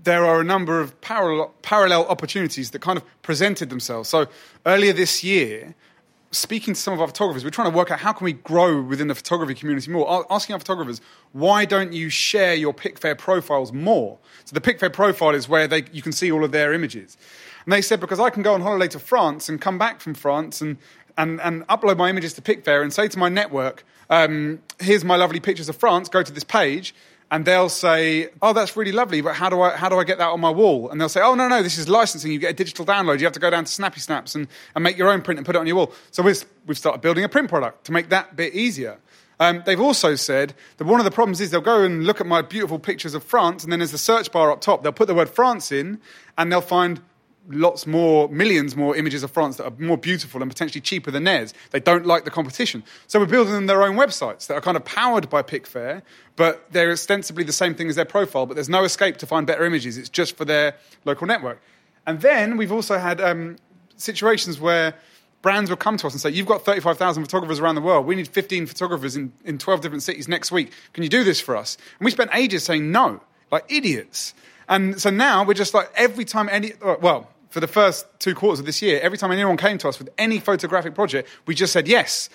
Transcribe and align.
there 0.04 0.26
are 0.26 0.40
a 0.40 0.44
number 0.44 0.80
of 0.80 1.00
parallel, 1.02 1.54
parallel 1.62 2.06
opportunities 2.08 2.72
that 2.72 2.82
kind 2.82 2.98
of 2.98 3.04
presented 3.22 3.70
themselves. 3.70 4.10
So 4.10 4.28
earlier 4.66 4.94
this 4.94 5.24
year, 5.24 5.76
speaking 6.32 6.74
to 6.74 6.80
some 6.80 6.94
of 6.94 7.02
our 7.02 7.08
photographers, 7.08 7.44
we're 7.44 7.50
trying 7.50 7.72
to 7.72 7.76
work 7.76 7.92
out 7.92 8.00
how 8.00 8.14
can 8.14 8.26
we 8.26 8.34
grow 8.34 8.82
within 8.82 9.08
the 9.08 9.16
photography 9.16 9.56
community 9.56 9.92
more. 9.92 10.26
Asking 10.30 10.54
our 10.54 10.60
photographers, 10.60 11.02
why 11.32 11.66
don't 11.66 11.94
you 11.94 12.10
share 12.10 12.54
your 12.54 12.74
Picfair 12.74 13.16
profiles 13.16 13.74
more? 13.74 14.18
So 14.46 14.54
the 14.54 14.62
Picfair 14.62 14.90
profile 14.90 15.34
is 15.34 15.50
where 15.50 15.68
they, 15.68 15.86
you 15.92 16.02
can 16.02 16.12
see 16.12 16.32
all 16.32 16.44
of 16.44 16.52
their 16.52 16.74
images. 16.74 17.18
And 17.66 17.74
they 17.74 17.82
said, 17.82 18.00
because 18.00 18.20
I 18.20 18.30
can 18.30 18.44
go 18.44 18.54
on 18.54 18.62
holiday 18.62 18.88
to 18.90 19.00
France 19.00 19.50
and 19.50 19.60
come 19.60 19.78
back 19.78 20.02
from 20.02 20.14
France 20.14 20.62
and, 20.62 20.78
and, 21.18 21.42
and 21.42 21.68
upload 21.68 21.98
my 21.98 22.10
images 22.10 22.34
to 22.34 22.42
Picfair 22.42 22.82
and 22.84 22.94
say 22.94 23.08
to 23.08 23.18
my 23.18 23.30
network, 23.30 23.84
um, 24.10 24.60
here's 24.80 25.04
my 25.04 25.16
lovely 25.16 25.40
pictures 25.40 25.70
of 25.70 25.76
France, 25.76 26.10
go 26.10 26.24
to 26.24 26.32
this 26.32 26.44
page. 26.44 26.96
And 27.32 27.46
they'll 27.46 27.70
say, 27.70 28.30
"Oh, 28.42 28.54
that's 28.54 28.76
really 28.76 28.92
lovely, 28.92 29.22
but 29.22 29.36
how 29.36 29.50
do 29.50 29.62
I 29.62 29.76
how 29.76 29.88
do 29.88 30.00
I 30.00 30.04
get 30.04 30.18
that 30.18 30.30
on 30.30 30.40
my 30.40 30.50
wall?" 30.50 30.90
And 30.90 31.00
they'll 31.00 31.10
say, 31.10 31.22
"Oh, 31.22 31.36
no, 31.36 31.48
no, 31.48 31.62
this 31.62 31.78
is 31.78 31.88
licensing. 31.88 32.32
You 32.32 32.40
get 32.40 32.52
a 32.52 32.54
digital 32.54 32.86
download. 32.86 33.20
You 33.20 33.26
have 33.26 33.34
to 33.34 33.40
go 33.40 33.50
down 33.50 33.66
to 33.66 33.72
Snappy 33.72 34.00
Snaps 34.00 34.34
and, 34.36 34.48
and 34.74 34.84
make 34.84 34.98
your 34.98 35.10
own 35.10 35.22
print 35.22 35.38
and 35.38 35.46
put 35.46 35.56
it 35.56 35.60
on 35.60 35.68
your 35.68 35.76
wall." 35.76 35.94
So 36.12 36.24
we've 36.24 36.44
we've 36.66 36.78
started 36.78 37.02
building 37.02 37.24
a 37.24 37.30
print 37.30 37.50
product 37.50 37.86
to 37.86 37.92
make 37.92 38.10
that 38.10 38.36
bit 38.36 38.56
easier. 38.56 38.98
Um, 39.40 39.64
they've 39.66 39.80
also 39.80 40.16
said 40.16 40.54
that 40.78 40.86
one 40.86 41.00
of 41.00 41.06
the 41.06 41.12
problems 41.12 41.40
is 41.40 41.52
they'll 41.52 41.62
go 41.62 41.84
and 41.84 42.04
look 42.04 42.20
at 42.20 42.28
my 42.28 42.42
beautiful 42.42 42.78
pictures 42.78 43.14
of 43.14 43.24
France, 43.24 43.64
and 43.64 43.72
then 43.72 43.80
there's 43.80 43.92
the 43.92 43.98
search 43.98 44.32
bar 44.32 44.52
up 44.52 44.60
top. 44.60 44.84
They'll 44.84 44.92
put 44.92 45.08
the 45.08 45.16
word 45.16 45.30
France 45.30 45.72
in, 45.72 46.02
and 46.38 46.52
they'll 46.52 46.62
find 46.62 47.00
lots 47.48 47.88
more, 47.88 48.30
millions 48.30 48.76
more 48.76 48.96
images 48.96 49.24
of 49.24 49.32
France 49.32 49.58
that 49.58 49.66
are 49.66 49.74
more 49.80 49.98
beautiful 49.98 50.42
and 50.42 50.52
potentially 50.52 50.82
cheaper 50.82 51.12
than 51.12 51.24
theirs. 51.24 51.54
They 51.72 51.80
don't 51.80 52.06
like 52.06 52.26
the 52.26 52.32
competition. 52.32 52.84
So 53.08 53.20
we're 53.20 53.26
building 53.26 53.54
them 53.54 53.66
their 53.68 53.82
own 53.84 53.96
websites 53.96 54.48
that 54.48 54.56
are 54.56 54.62
kind 54.62 54.78
of 54.78 54.86
powered 54.86 55.30
by 55.30 55.42
Picfair, 55.42 56.04
but 56.36 56.72
they're 56.72 56.92
ostensibly 56.92 57.44
the 57.44 57.54
same 57.54 57.76
thing 57.76 57.90
as 57.90 57.96
their 57.96 58.06
profile, 58.06 58.46
but 58.46 58.54
there's 58.56 58.70
no 58.70 58.84
escape 58.84 59.18
to 59.18 59.26
find 59.26 59.48
better 59.48 59.66
images. 59.66 59.98
It's 59.98 60.10
just 60.10 60.38
for 60.38 60.46
their 60.46 60.76
local 61.06 61.28
network. 61.28 61.62
And 62.06 62.22
then 62.22 62.58
we've 62.58 62.72
also 62.72 62.98
had 62.98 63.20
um, 63.22 63.58
situations 63.96 64.60
where 64.60 64.96
brands 65.42 65.70
will 65.70 65.78
come 65.78 65.98
to 65.98 66.08
us 66.08 66.14
and 66.14 66.22
say, 66.22 66.30
You've 66.30 66.48
got 66.48 66.66
35,000 66.66 67.24
photographers 67.24 67.60
around 67.60 67.76
the 67.76 67.82
world. 67.82 68.06
We 68.06 68.16
need 68.16 68.28
15 68.28 68.66
photographers 68.66 69.16
in, 69.16 69.32
in 69.46 69.58
12 69.58 69.82
different 69.82 70.04
cities 70.04 70.28
next 70.28 70.52
week. 70.52 70.72
Can 70.94 71.04
you 71.04 71.10
do 71.10 71.24
this 71.24 71.40
for 71.40 71.56
us? 71.56 71.78
And 72.00 72.06
we 72.06 72.12
spent 72.12 72.32
ages 72.34 72.64
saying 72.64 72.92
no, 72.92 73.22
like 73.52 73.66
idiots. 73.70 74.34
And 74.70 75.02
so 75.02 75.10
now 75.10 75.44
we're 75.44 75.56
just 75.56 75.74
like, 75.74 75.92
every 75.96 76.24
time 76.24 76.48
any, 76.50 76.74
uh, 76.82 76.96
well, 77.02 77.28
for 77.50 77.60
the 77.60 77.68
first 77.68 78.06
two 78.20 78.36
quarters 78.36 78.60
of 78.60 78.68
this 78.68 78.82
year, 78.82 79.00
every 79.02 79.18
time 79.18 79.32
anyone 79.32 79.58
came 79.58 79.80
to 79.80 79.90
us 79.90 79.98
with 79.98 80.10
any 80.18 80.40
photographic 80.40 80.94
project, 80.94 81.28
we 81.48 81.56
just 81.56 81.74
said 81.74 81.88
yes, 81.88 82.30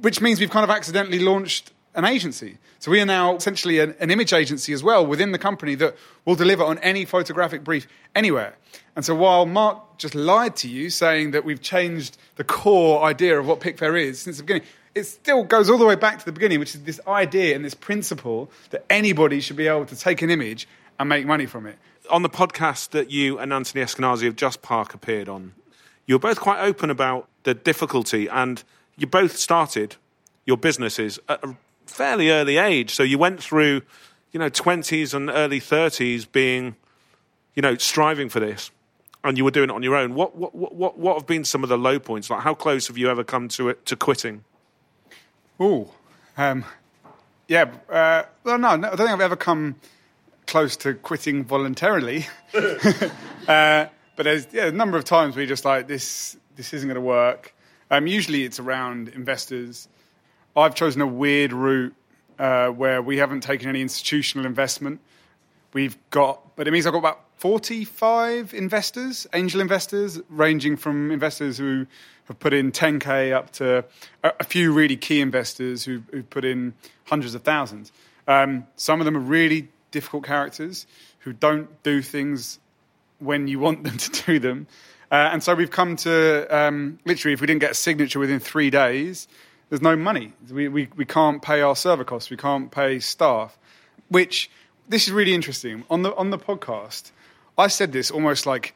which 0.00 0.20
means 0.20 0.38
we've 0.38 0.50
kind 0.50 0.62
of 0.62 0.70
accidentally 0.70 1.18
launched 1.18 1.72
an 1.94 2.04
agency. 2.04 2.58
So 2.78 2.92
we 2.92 3.00
are 3.00 3.06
now 3.06 3.34
essentially 3.34 3.80
an, 3.80 3.96
an, 3.98 4.12
image 4.12 4.32
agency 4.32 4.72
as 4.72 4.84
well 4.84 5.04
within 5.04 5.32
the 5.32 5.38
company 5.38 5.74
that 5.76 5.96
will 6.24 6.36
deliver 6.36 6.62
on 6.62 6.78
any 6.78 7.04
photographic 7.04 7.64
brief 7.64 7.88
anywhere. 8.14 8.54
And 8.94 9.04
so 9.04 9.16
while 9.16 9.46
Mark 9.46 9.98
just 9.98 10.14
lied 10.14 10.54
to 10.56 10.68
you 10.68 10.90
saying 10.90 11.32
that 11.32 11.44
we've 11.44 11.60
changed 11.60 12.16
the 12.36 12.44
core 12.44 13.02
idea 13.02 13.40
of 13.40 13.48
what 13.48 13.58
Picfair 13.58 13.96
is 13.96 14.20
since 14.20 14.36
the 14.36 14.44
beginning, 14.44 14.68
it 14.94 15.04
still 15.04 15.42
goes 15.42 15.68
all 15.68 15.78
the 15.78 15.86
way 15.86 15.96
back 15.96 16.20
to 16.20 16.24
the 16.24 16.32
beginning, 16.32 16.60
which 16.60 16.76
is 16.76 16.82
this 16.82 17.00
idea 17.08 17.56
and 17.56 17.64
this 17.64 17.74
principle 17.74 18.48
that 18.70 18.84
anybody 18.88 19.40
should 19.40 19.56
be 19.56 19.66
able 19.66 19.86
to 19.86 19.96
take 19.96 20.22
an 20.22 20.30
image 20.30 20.68
and 20.98 21.08
make 21.08 21.26
money 21.26 21.46
from 21.46 21.66
it. 21.66 21.78
On 22.10 22.22
the 22.22 22.30
podcast 22.30 22.90
that 22.90 23.10
you 23.10 23.38
and 23.38 23.52
Anthony 23.52 23.84
Eskinazi 23.84 24.26
of 24.26 24.36
JustPark 24.36 24.94
appeared 24.94 25.28
on, 25.28 25.52
you 26.06 26.14
were 26.14 26.20
both 26.20 26.40
quite 26.40 26.60
open 26.60 26.90
about 26.90 27.28
the 27.44 27.54
difficulty, 27.54 28.28
and 28.28 28.62
you 28.96 29.06
both 29.06 29.36
started 29.36 29.96
your 30.46 30.56
businesses 30.56 31.18
at 31.28 31.44
a 31.44 31.54
fairly 31.86 32.30
early 32.30 32.56
age. 32.56 32.94
So 32.94 33.02
you 33.02 33.18
went 33.18 33.42
through, 33.42 33.82
you 34.32 34.40
know, 34.40 34.50
20s 34.50 35.12
and 35.12 35.28
early 35.28 35.60
30s 35.60 36.30
being, 36.30 36.76
you 37.54 37.62
know, 37.62 37.76
striving 37.76 38.28
for 38.30 38.40
this, 38.40 38.70
and 39.22 39.36
you 39.36 39.44
were 39.44 39.50
doing 39.50 39.68
it 39.68 39.74
on 39.74 39.82
your 39.82 39.96
own. 39.96 40.14
What, 40.14 40.34
what, 40.36 40.54
what, 40.54 40.98
what 40.98 41.18
have 41.18 41.26
been 41.26 41.44
some 41.44 41.62
of 41.62 41.68
the 41.68 41.78
low 41.78 41.98
points? 41.98 42.30
Like, 42.30 42.40
how 42.40 42.54
close 42.54 42.88
have 42.88 42.96
you 42.96 43.10
ever 43.10 43.22
come 43.22 43.48
to 43.48 43.68
it, 43.68 43.84
to 43.86 43.96
quitting? 43.96 44.44
Ooh, 45.60 45.88
um, 46.36 46.64
yeah. 47.48 47.70
Uh, 47.88 48.22
well, 48.44 48.58
no, 48.58 48.76
no, 48.76 48.88
I 48.88 48.90
don't 48.90 48.98
think 48.98 49.10
I've 49.10 49.20
ever 49.20 49.36
come 49.36 49.76
close 50.48 50.76
to 50.78 50.94
quitting 50.94 51.44
voluntarily. 51.44 52.26
uh, 52.54 53.86
but 54.16 54.24
there's 54.24 54.48
yeah, 54.52 54.66
a 54.66 54.72
number 54.72 54.96
of 54.96 55.04
times 55.04 55.36
you're 55.36 55.46
just 55.46 55.64
like, 55.64 55.86
this, 55.86 56.36
this 56.56 56.72
isn't 56.72 56.88
going 56.88 56.96
to 56.96 57.00
work. 57.00 57.54
Um, 57.90 58.06
usually 58.06 58.44
it's 58.44 58.58
around 58.58 59.08
investors. 59.10 59.88
I've 60.56 60.74
chosen 60.74 61.00
a 61.02 61.06
weird 61.06 61.52
route 61.52 61.94
uh, 62.38 62.68
where 62.68 63.00
we 63.00 63.18
haven't 63.18 63.42
taken 63.42 63.68
any 63.68 63.80
institutional 63.80 64.46
investment. 64.46 65.00
We've 65.72 65.96
got, 66.10 66.56
but 66.56 66.66
it 66.66 66.72
means 66.72 66.86
I've 66.86 66.92
got 66.92 67.00
about 67.00 67.24
45 67.36 68.54
investors, 68.54 69.26
angel 69.34 69.60
investors, 69.60 70.20
ranging 70.28 70.76
from 70.76 71.10
investors 71.10 71.58
who 71.58 71.86
have 72.24 72.38
put 72.38 72.52
in 72.52 72.72
10k 72.72 73.32
up 73.32 73.50
to 73.52 73.84
a, 74.24 74.44
few 74.44 74.72
really 74.72 74.96
key 74.96 75.20
investors 75.20 75.84
who, 75.84 76.02
who've 76.10 76.28
put 76.28 76.44
in 76.44 76.74
hundreds 77.04 77.34
of 77.34 77.42
thousands. 77.42 77.92
Um, 78.26 78.66
some 78.76 79.00
of 79.00 79.04
them 79.04 79.16
are 79.16 79.20
really 79.20 79.68
difficult 79.90 80.24
characters 80.24 80.86
who 81.20 81.32
don't 81.32 81.82
do 81.82 82.02
things 82.02 82.58
when 83.18 83.48
you 83.48 83.58
want 83.58 83.84
them 83.84 83.96
to 83.98 84.24
do 84.24 84.38
them. 84.38 84.66
Uh, 85.10 85.30
and 85.32 85.42
so 85.42 85.54
we've 85.54 85.70
come 85.70 85.96
to 85.96 86.46
um, 86.50 86.98
literally, 87.04 87.32
if 87.32 87.40
we 87.40 87.46
didn't 87.46 87.60
get 87.60 87.70
a 87.70 87.74
signature 87.74 88.18
within 88.18 88.40
three 88.40 88.70
days, 88.70 89.26
there's 89.68 89.82
no 89.82 89.96
money. 89.96 90.32
We, 90.50 90.68
we, 90.68 90.88
we 90.96 91.04
can't 91.04 91.40
pay 91.42 91.60
our 91.60 91.76
server 91.76 92.04
costs, 92.04 92.30
we 92.30 92.36
can't 92.36 92.70
pay 92.70 92.98
staff, 93.00 93.58
which 94.08 94.50
this 94.88 95.06
is 95.06 95.12
really 95.12 95.34
interesting. 95.34 95.84
On 95.90 96.02
the, 96.02 96.14
on 96.16 96.30
the 96.30 96.38
podcast, 96.38 97.10
I 97.56 97.68
said 97.68 97.92
this 97.92 98.10
almost 98.10 98.46
like 98.46 98.74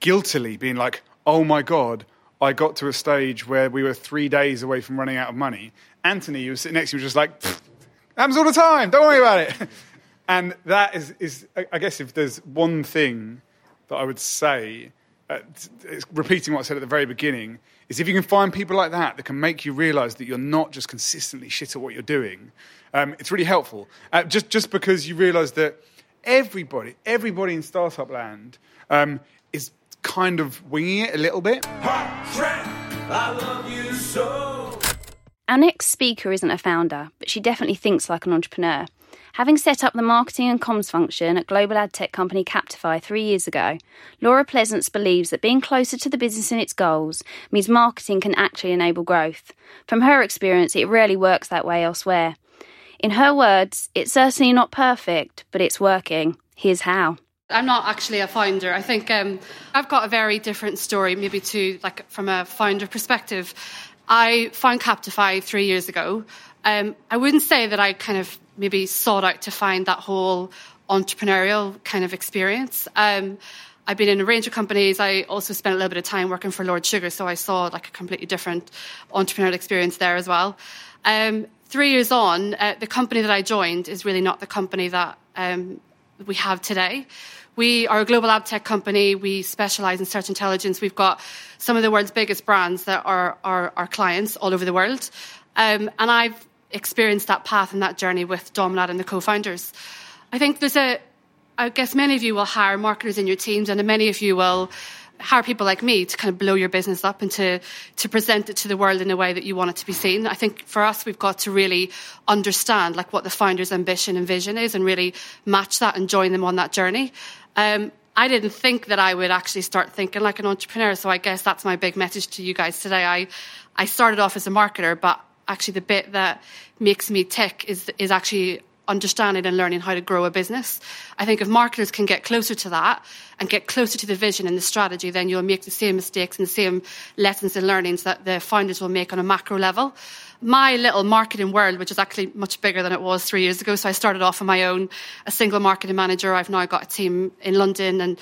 guiltily, 0.00 0.56
being 0.56 0.76
like, 0.76 1.02
"Oh 1.26 1.44
my 1.44 1.62
god." 1.62 2.04
I 2.38 2.52
got 2.52 2.76
to 2.76 2.88
a 2.88 2.92
stage 2.92 3.48
where 3.48 3.70
we 3.70 3.82
were 3.82 3.94
three 3.94 4.28
days 4.28 4.62
away 4.62 4.82
from 4.82 4.98
running 4.98 5.16
out 5.16 5.30
of 5.30 5.36
money. 5.36 5.72
Anthony, 6.04 6.44
who 6.44 6.50
was 6.50 6.60
sitting 6.60 6.74
next 6.74 6.90
to 6.90 6.96
me, 6.96 7.02
was 7.02 7.14
just 7.14 7.16
like, 7.16 7.40
"Pfft, 7.40 7.60
happens 8.14 8.36
all 8.36 8.44
the 8.44 8.52
time. 8.52 8.90
Don't 8.90 9.02
worry 9.02 9.18
about 9.18 9.40
it. 9.40 9.68
And 10.28 10.54
that 10.64 10.94
is, 10.94 11.14
is 11.18 11.46
I- 11.56 11.66
I 11.72 11.78
guess, 11.78 12.00
if 12.00 12.14
there's 12.14 12.38
one 12.38 12.82
thing 12.82 13.42
that 13.88 13.96
I 13.96 14.04
would 14.04 14.18
say, 14.18 14.92
uh, 15.30 15.38
it's 15.84 16.04
repeating 16.12 16.54
what 16.54 16.60
I 16.60 16.62
said 16.64 16.76
at 16.76 16.80
the 16.80 16.86
very 16.86 17.06
beginning, 17.06 17.58
is 17.88 18.00
if 18.00 18.08
you 18.08 18.14
can 18.14 18.22
find 18.22 18.52
people 18.52 18.76
like 18.76 18.90
that 18.90 19.16
that 19.16 19.22
can 19.24 19.38
make 19.38 19.64
you 19.64 19.72
realize 19.72 20.16
that 20.16 20.26
you're 20.26 20.38
not 20.38 20.72
just 20.72 20.88
consistently 20.88 21.48
shit 21.48 21.76
at 21.76 21.82
what 21.82 21.94
you're 21.94 22.02
doing, 22.02 22.50
um, 22.94 23.14
it's 23.18 23.30
really 23.30 23.44
helpful. 23.44 23.88
Uh, 24.12 24.24
just, 24.24 24.48
just 24.50 24.70
because 24.70 25.08
you 25.08 25.14
realize 25.14 25.52
that 25.52 25.76
everybody, 26.24 26.96
everybody 27.04 27.54
in 27.54 27.62
startup 27.62 28.10
land 28.10 28.58
um, 28.90 29.20
is 29.52 29.70
kind 30.02 30.40
of 30.40 30.68
winging 30.70 31.04
it 31.04 31.14
a 31.14 31.18
little 31.18 31.40
bit. 31.40 31.64
Hot 31.64 32.26
track, 32.34 32.66
I 33.08 33.30
love 33.30 33.70
you 33.70 33.92
so. 33.92 34.78
Our 35.48 35.58
next 35.58 35.86
speaker 35.86 36.32
isn't 36.32 36.50
a 36.50 36.58
founder, 36.58 37.10
but 37.20 37.30
she 37.30 37.38
definitely 37.38 37.76
thinks 37.76 38.10
like 38.10 38.26
an 38.26 38.32
entrepreneur. 38.32 38.86
Having 39.36 39.58
set 39.58 39.84
up 39.84 39.92
the 39.92 40.00
marketing 40.00 40.48
and 40.48 40.58
comms 40.58 40.90
function 40.90 41.36
at 41.36 41.46
global 41.46 41.76
ad 41.76 41.92
tech 41.92 42.10
company 42.10 42.42
Captify 42.42 43.02
three 43.02 43.22
years 43.22 43.46
ago, 43.46 43.76
Laura 44.22 44.46
Pleasance 44.46 44.88
believes 44.88 45.28
that 45.28 45.42
being 45.42 45.60
closer 45.60 45.98
to 45.98 46.08
the 46.08 46.16
business 46.16 46.52
and 46.52 46.58
its 46.58 46.72
goals 46.72 47.22
means 47.50 47.68
marketing 47.68 48.22
can 48.22 48.34
actually 48.36 48.72
enable 48.72 49.02
growth. 49.02 49.52
From 49.86 50.00
her 50.00 50.22
experience, 50.22 50.74
it 50.74 50.86
rarely 50.86 51.16
works 51.18 51.48
that 51.48 51.66
way 51.66 51.84
elsewhere. 51.84 52.36
In 52.98 53.10
her 53.10 53.34
words, 53.34 53.90
it's 53.94 54.10
certainly 54.10 54.54
not 54.54 54.70
perfect, 54.70 55.44
but 55.50 55.60
it's 55.60 55.78
working. 55.78 56.38
Here's 56.56 56.80
how. 56.80 57.18
I'm 57.50 57.66
not 57.66 57.84
actually 57.88 58.20
a 58.20 58.26
founder. 58.26 58.72
I 58.72 58.80
think 58.80 59.10
um, 59.10 59.38
I've 59.74 59.90
got 59.90 60.06
a 60.06 60.08
very 60.08 60.38
different 60.38 60.78
story, 60.78 61.14
maybe 61.14 61.40
to 61.40 61.78
like 61.82 62.08
from 62.08 62.30
a 62.30 62.46
founder 62.46 62.86
perspective. 62.86 63.52
I 64.08 64.48
found 64.54 64.80
Captify 64.80 65.42
three 65.42 65.66
years 65.66 65.90
ago. 65.90 66.24
Um, 66.64 66.96
I 67.10 67.18
wouldn't 67.18 67.42
say 67.42 67.66
that 67.66 67.78
I 67.78 67.92
kind 67.92 68.18
of 68.18 68.38
maybe 68.56 68.86
sought 68.86 69.24
out 69.24 69.42
to 69.42 69.50
find 69.50 69.86
that 69.86 69.98
whole 69.98 70.50
entrepreneurial 70.88 71.82
kind 71.84 72.04
of 72.04 72.12
experience. 72.12 72.88
Um, 72.96 73.38
I've 73.86 73.96
been 73.96 74.08
in 74.08 74.20
a 74.20 74.24
range 74.24 74.46
of 74.46 74.52
companies. 74.52 74.98
I 74.98 75.22
also 75.22 75.52
spent 75.52 75.74
a 75.74 75.76
little 75.76 75.88
bit 75.88 75.98
of 75.98 76.04
time 76.04 76.28
working 76.28 76.50
for 76.50 76.64
Lord 76.64 76.84
Sugar, 76.84 77.10
so 77.10 77.28
I 77.28 77.34
saw 77.34 77.66
like 77.66 77.88
a 77.88 77.90
completely 77.92 78.26
different 78.26 78.70
entrepreneurial 79.12 79.52
experience 79.52 79.98
there 79.98 80.16
as 80.16 80.26
well. 80.26 80.56
Um, 81.04 81.46
three 81.66 81.90
years 81.90 82.10
on, 82.10 82.54
uh, 82.54 82.74
the 82.80 82.86
company 82.86 83.20
that 83.22 83.30
I 83.30 83.42
joined 83.42 83.88
is 83.88 84.04
really 84.04 84.20
not 84.20 84.40
the 84.40 84.46
company 84.46 84.88
that 84.88 85.18
um, 85.36 85.80
we 86.26 86.34
have 86.34 86.60
today. 86.60 87.06
We 87.54 87.86
are 87.86 88.00
a 88.00 88.04
global 88.04 88.28
ad 88.28 88.44
tech 88.44 88.64
company. 88.64 89.14
We 89.14 89.42
specialize 89.42 90.00
in 90.00 90.06
search 90.06 90.28
intelligence. 90.28 90.80
We've 90.80 90.94
got 90.94 91.20
some 91.58 91.76
of 91.76 91.82
the 91.82 91.90
world's 91.90 92.10
biggest 92.10 92.44
brands 92.44 92.84
that 92.84 93.06
are 93.06 93.38
our, 93.44 93.86
clients 93.86 94.36
all 94.36 94.52
over 94.52 94.64
the 94.64 94.72
world. 94.72 95.08
Um, 95.56 95.90
and 95.98 96.10
I've 96.10 96.46
experienced 96.70 97.28
that 97.28 97.44
path 97.44 97.72
and 97.72 97.82
that 97.82 97.98
journey 97.98 98.24
with 98.24 98.52
Domnat 98.52 98.90
and 98.90 98.98
the 98.98 99.04
co-founders. 99.04 99.72
I 100.32 100.38
think 100.38 100.60
there's 100.60 100.76
a, 100.76 100.98
I 101.58 101.68
guess 101.68 101.94
many 101.94 102.16
of 102.16 102.22
you 102.22 102.34
will 102.34 102.44
hire 102.44 102.76
marketers 102.76 103.18
in 103.18 103.26
your 103.26 103.36
teams 103.36 103.68
and 103.68 103.82
many 103.84 104.08
of 104.08 104.20
you 104.20 104.36
will 104.36 104.70
hire 105.18 105.42
people 105.42 105.64
like 105.64 105.82
me 105.82 106.04
to 106.04 106.16
kind 106.16 106.30
of 106.30 106.38
blow 106.38 106.54
your 106.54 106.68
business 106.68 107.04
up 107.04 107.22
and 107.22 107.30
to, 107.30 107.60
to 107.96 108.08
present 108.08 108.50
it 108.50 108.56
to 108.56 108.68
the 108.68 108.76
world 108.76 109.00
in 109.00 109.10
a 109.10 109.16
way 109.16 109.32
that 109.32 109.44
you 109.44 109.56
want 109.56 109.70
it 109.70 109.76
to 109.76 109.86
be 109.86 109.92
seen. 109.92 110.26
I 110.26 110.34
think 110.34 110.64
for 110.66 110.82
us, 110.82 111.06
we've 111.06 111.18
got 111.18 111.38
to 111.40 111.50
really 111.50 111.90
understand 112.28 112.96
like 112.96 113.12
what 113.12 113.24
the 113.24 113.30
founder's 113.30 113.72
ambition 113.72 114.16
and 114.16 114.26
vision 114.26 114.58
is 114.58 114.74
and 114.74 114.84
really 114.84 115.14
match 115.44 115.78
that 115.78 115.96
and 115.96 116.08
join 116.08 116.32
them 116.32 116.44
on 116.44 116.56
that 116.56 116.72
journey. 116.72 117.12
Um, 117.56 117.92
I 118.16 118.28
didn't 118.28 118.50
think 118.50 118.86
that 118.86 118.98
I 118.98 119.14
would 119.14 119.30
actually 119.30 119.62
start 119.62 119.92
thinking 119.92 120.22
like 120.22 120.38
an 120.38 120.46
entrepreneur. 120.46 120.94
So 120.94 121.10
I 121.10 121.18
guess 121.18 121.42
that's 121.42 121.64
my 121.64 121.76
big 121.76 121.96
message 121.96 122.28
to 122.28 122.42
you 122.42 122.54
guys 122.54 122.80
today. 122.80 123.04
I, 123.04 123.28
I 123.76 123.84
started 123.84 124.20
off 124.20 124.36
as 124.36 124.46
a 124.46 124.50
marketer, 124.50 124.98
but 124.98 125.20
actually 125.48 125.72
the 125.72 125.80
bit 125.80 126.12
that 126.12 126.42
makes 126.78 127.10
me 127.10 127.24
tick 127.24 127.64
is, 127.68 127.90
is 127.98 128.10
actually 128.10 128.62
understanding 128.88 129.44
and 129.46 129.56
learning 129.56 129.80
how 129.80 129.94
to 129.94 130.00
grow 130.00 130.24
a 130.24 130.30
business. 130.30 130.80
I 131.18 131.24
think 131.24 131.40
if 131.40 131.48
marketers 131.48 131.90
can 131.90 132.06
get 132.06 132.22
closer 132.22 132.54
to 132.54 132.70
that 132.70 133.04
and 133.38 133.48
get 133.48 133.66
closer 133.66 133.98
to 133.98 134.06
the 134.06 134.14
vision 134.14 134.46
and 134.46 134.56
the 134.56 134.60
strategy, 134.60 135.10
then 135.10 135.28
you'll 135.28 135.42
make 135.42 135.62
the 135.62 135.70
same 135.70 135.96
mistakes 135.96 136.38
and 136.38 136.46
the 136.46 136.50
same 136.50 136.82
lessons 137.16 137.56
and 137.56 137.66
learnings 137.66 138.04
that 138.04 138.24
the 138.24 138.40
founders 138.40 138.80
will 138.80 138.88
make 138.88 139.12
on 139.12 139.18
a 139.18 139.22
macro 139.22 139.58
level. 139.58 139.94
My 140.40 140.76
little 140.76 141.02
marketing 141.02 141.52
world, 141.52 141.78
which 141.78 141.90
is 141.90 141.98
actually 141.98 142.30
much 142.34 142.60
bigger 142.60 142.82
than 142.82 142.92
it 142.92 143.00
was 143.00 143.24
three 143.24 143.42
years 143.42 143.60
ago, 143.60 143.74
so 143.74 143.88
I 143.88 143.92
started 143.92 144.22
off 144.22 144.40
on 144.40 144.46
my 144.46 144.64
own, 144.64 144.88
a 145.26 145.30
single 145.30 145.60
marketing 145.60 145.96
manager. 145.96 146.34
I've 146.34 146.50
now 146.50 146.66
got 146.66 146.84
a 146.84 146.86
team 146.86 147.32
in 147.40 147.54
London 147.54 148.00
and 148.00 148.18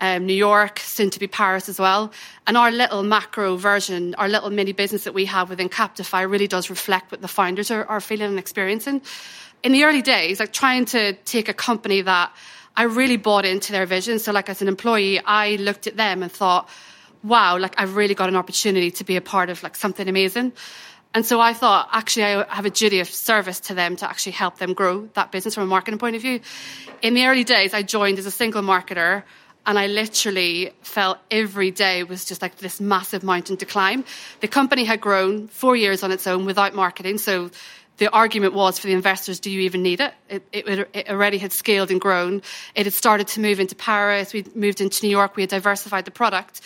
um, 0.00 0.26
New 0.26 0.34
York, 0.34 0.78
soon 0.78 1.10
to 1.10 1.18
be 1.18 1.26
Paris 1.26 1.68
as 1.68 1.78
well. 1.78 2.12
And 2.46 2.56
our 2.56 2.70
little 2.70 3.02
macro 3.02 3.56
version, 3.56 4.14
our 4.14 4.28
little 4.28 4.50
mini 4.50 4.72
business 4.72 5.04
that 5.04 5.14
we 5.14 5.24
have 5.26 5.50
within 5.50 5.68
Captify 5.68 6.30
really 6.30 6.46
does 6.46 6.70
reflect 6.70 7.10
what 7.10 7.20
the 7.20 7.28
founders 7.28 7.70
are, 7.70 7.84
are 7.86 8.00
feeling 8.00 8.28
and 8.28 8.38
experiencing. 8.38 9.02
In 9.62 9.72
the 9.72 9.84
early 9.84 10.02
days, 10.02 10.40
like 10.40 10.52
trying 10.52 10.84
to 10.86 11.14
take 11.24 11.48
a 11.48 11.54
company 11.54 12.02
that 12.02 12.32
I 12.76 12.84
really 12.84 13.16
bought 13.16 13.44
into 13.44 13.72
their 13.72 13.86
vision. 13.86 14.20
So, 14.20 14.30
like 14.30 14.48
as 14.48 14.62
an 14.62 14.68
employee, 14.68 15.18
I 15.18 15.56
looked 15.56 15.88
at 15.88 15.96
them 15.96 16.22
and 16.22 16.30
thought, 16.30 16.68
wow, 17.24 17.58
like 17.58 17.74
I've 17.76 17.96
really 17.96 18.14
got 18.14 18.28
an 18.28 18.36
opportunity 18.36 18.92
to 18.92 19.04
be 19.04 19.16
a 19.16 19.20
part 19.20 19.50
of 19.50 19.62
like 19.64 19.74
something 19.74 20.08
amazing. 20.08 20.52
And 21.14 21.24
so 21.24 21.40
I 21.40 21.54
thought, 21.54 21.88
actually, 21.90 22.24
I 22.24 22.54
have 22.54 22.66
a 22.66 22.70
duty 22.70 23.00
of 23.00 23.08
service 23.08 23.60
to 23.60 23.74
them 23.74 23.96
to 23.96 24.08
actually 24.08 24.32
help 24.32 24.58
them 24.58 24.74
grow 24.74 25.08
that 25.14 25.32
business 25.32 25.54
from 25.54 25.64
a 25.64 25.66
marketing 25.66 25.98
point 25.98 26.16
of 26.16 26.22
view. 26.22 26.40
In 27.00 27.14
the 27.14 27.26
early 27.26 27.44
days, 27.44 27.72
I 27.72 27.82
joined 27.82 28.18
as 28.18 28.26
a 28.26 28.30
single 28.30 28.62
marketer 28.62 29.24
and 29.68 29.78
I 29.78 29.86
literally 29.86 30.72
felt 30.80 31.18
every 31.30 31.70
day 31.70 32.02
was 32.02 32.24
just 32.24 32.40
like 32.40 32.56
this 32.56 32.80
massive 32.80 33.22
mountain 33.22 33.58
to 33.58 33.66
climb. 33.66 34.02
The 34.40 34.48
company 34.48 34.84
had 34.84 34.98
grown 34.98 35.46
four 35.48 35.76
years 35.76 36.02
on 36.02 36.10
its 36.10 36.26
own 36.26 36.46
without 36.46 36.74
marketing. 36.74 37.18
So 37.18 37.50
the 37.98 38.10
argument 38.10 38.54
was 38.54 38.78
for 38.78 38.86
the 38.86 38.94
investors, 38.94 39.40
do 39.40 39.50
you 39.50 39.60
even 39.60 39.82
need 39.82 40.00
it? 40.00 40.14
It, 40.30 40.42
it? 40.52 40.88
it, 40.94 41.10
already 41.10 41.36
had 41.36 41.52
scaled 41.52 41.90
and 41.90 42.00
grown. 42.00 42.40
It 42.74 42.86
had 42.86 42.94
started 42.94 43.28
to 43.28 43.40
move 43.40 43.60
into 43.60 43.74
Paris. 43.74 44.32
We 44.32 44.46
moved 44.54 44.80
into 44.80 45.04
New 45.04 45.10
York. 45.10 45.36
We 45.36 45.42
had 45.42 45.50
diversified 45.50 46.06
the 46.06 46.12
product. 46.12 46.62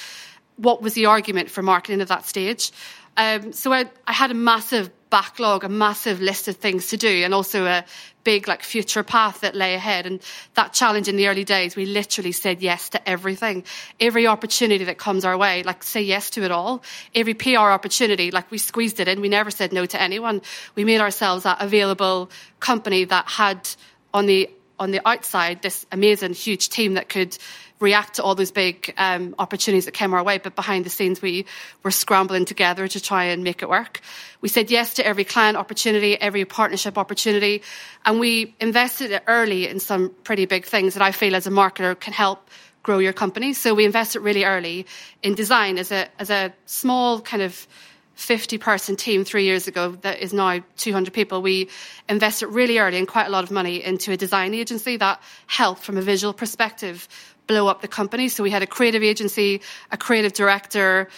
What 0.54 0.80
was 0.80 0.94
the 0.94 1.06
argument 1.06 1.50
for 1.50 1.60
marketing 1.60 2.02
at 2.02 2.08
that 2.08 2.24
stage? 2.24 2.70
Um, 3.16 3.53
so 3.53 3.72
I, 3.72 3.87
I 4.07 4.12
had 4.12 4.31
a 4.31 4.35
massive 4.35 4.90
backlog, 5.11 5.62
a 5.62 5.68
massive 5.68 6.22
list 6.22 6.48
of 6.48 6.57
things 6.57 6.88
to 6.88 6.96
do, 6.96 7.22
and 7.22 7.35
also 7.35 7.66
a 7.66 7.85
big 8.25 8.48
like 8.48 8.62
future 8.62 9.03
path 9.03 9.40
that 9.40 9.55
lay 9.55 9.75
ahead. 9.75 10.07
And 10.07 10.20
that 10.55 10.72
challenge 10.72 11.09
in 11.09 11.16
the 11.16 11.29
early 11.29 11.44
days, 11.44 11.77
we 11.77 11.85
literally 11.85 12.33
said 12.33 12.62
yes 12.62 12.88
to 12.90 13.09
everything, 13.09 13.64
every 14.01 14.27
opportunity 14.27 14.85
that 14.85 14.96
comes 14.96 15.25
our 15.25 15.37
way. 15.37 15.62
Like 15.62 15.83
say 15.83 16.01
yes 16.01 16.31
to 16.31 16.44
it 16.44 16.51
all. 16.51 16.83
Every 17.14 17.35
PR 17.35 17.59
opportunity, 17.59 18.31
like 18.31 18.51
we 18.51 18.59
squeezed 18.59 19.01
it 19.01 19.09
in. 19.09 19.20
We 19.20 19.29
never 19.29 19.51
said 19.51 19.72
no 19.72 19.85
to 19.85 20.01
anyone. 20.01 20.40
We 20.75 20.85
made 20.85 21.01
ourselves 21.01 21.44
that 21.44 21.61
available 21.61 22.31
company 22.61 23.05
that 23.05 23.29
had 23.29 23.68
on 24.14 24.27
the 24.27 24.48
on 24.78 24.90
the 24.90 25.06
outside 25.06 25.62
this 25.62 25.87
amazing 25.92 26.35
huge 26.35 26.68
team 26.68 26.94
that 26.94 27.08
could 27.08 27.37
react 27.82 28.14
to 28.14 28.22
all 28.22 28.35
those 28.35 28.52
big 28.52 28.94
um, 28.96 29.35
opportunities 29.38 29.87
that 29.87 29.92
came 29.92 30.14
our 30.14 30.22
way. 30.22 30.38
But 30.38 30.54
behind 30.54 30.87
the 30.87 30.90
scenes, 30.90 31.20
we 31.20 31.46
were 31.82 31.90
scrambling 31.90 32.44
together 32.44 32.87
to 32.87 33.00
try 33.00 33.24
and 33.24 33.42
make 33.42 33.62
it 33.62 33.68
work. 33.68 34.00
We 34.40 34.48
said 34.48 34.70
yes 34.70 34.94
to 34.94 35.06
every 35.06 35.24
client 35.24 35.56
opportunity, 35.56 36.18
every 36.18 36.44
partnership 36.44 36.96
opportunity, 36.96 37.62
and 38.04 38.20
we 38.20 38.54
invested 38.61 39.20
early 39.26 39.68
in 39.68 39.80
some 39.80 40.14
pretty 40.22 40.46
big 40.46 40.64
things 40.64 40.94
that 40.94 41.02
I 41.02 41.12
feel 41.12 41.35
as 41.35 41.46
a 41.46 41.50
marketer 41.50 41.98
can 41.98 42.12
help 42.12 42.48
grow 42.82 42.98
your 42.98 43.12
company. 43.12 43.52
So 43.52 43.74
we 43.74 43.85
invested 43.85 44.20
really 44.20 44.44
early 44.44 44.87
in 45.22 45.35
design 45.35 45.78
as 45.78 45.92
a 45.92 46.08
as 46.20 46.30
a 46.30 46.52
small 46.66 47.20
kind 47.20 47.42
of 47.42 47.66
50 48.14 48.59
person 48.59 48.96
team 48.96 49.25
three 49.25 49.44
years 49.44 49.66
ago 49.66 49.92
that 50.03 50.20
is 50.20 50.33
now 50.33 50.61
200 50.77 51.12
people. 51.12 51.42
We 51.42 51.68
invested 52.09 52.48
really 52.48 52.79
early 52.79 52.98
and 52.98 53.09
quite 53.09 53.27
a 53.27 53.31
lot 53.31 53.44
of 53.44 53.51
money 53.51 53.83
into 53.83 54.12
a 54.12 54.16
design 54.16 54.55
agency 54.55 54.96
that 54.98 55.20
helped 55.46 55.83
from 55.83 55.96
a 55.96 56.03
visual 56.03 56.33
perspective 56.33 57.09
blow 57.46 57.66
up 57.66 57.81
the 57.81 57.88
company. 57.88 58.29
So 58.29 58.42
we 58.42 58.51
had 58.51 58.62
a 58.62 58.66
creative 58.66 59.03
agency, 59.03 59.62
a 59.90 59.96
creative 59.96 60.33
director, 60.33 61.09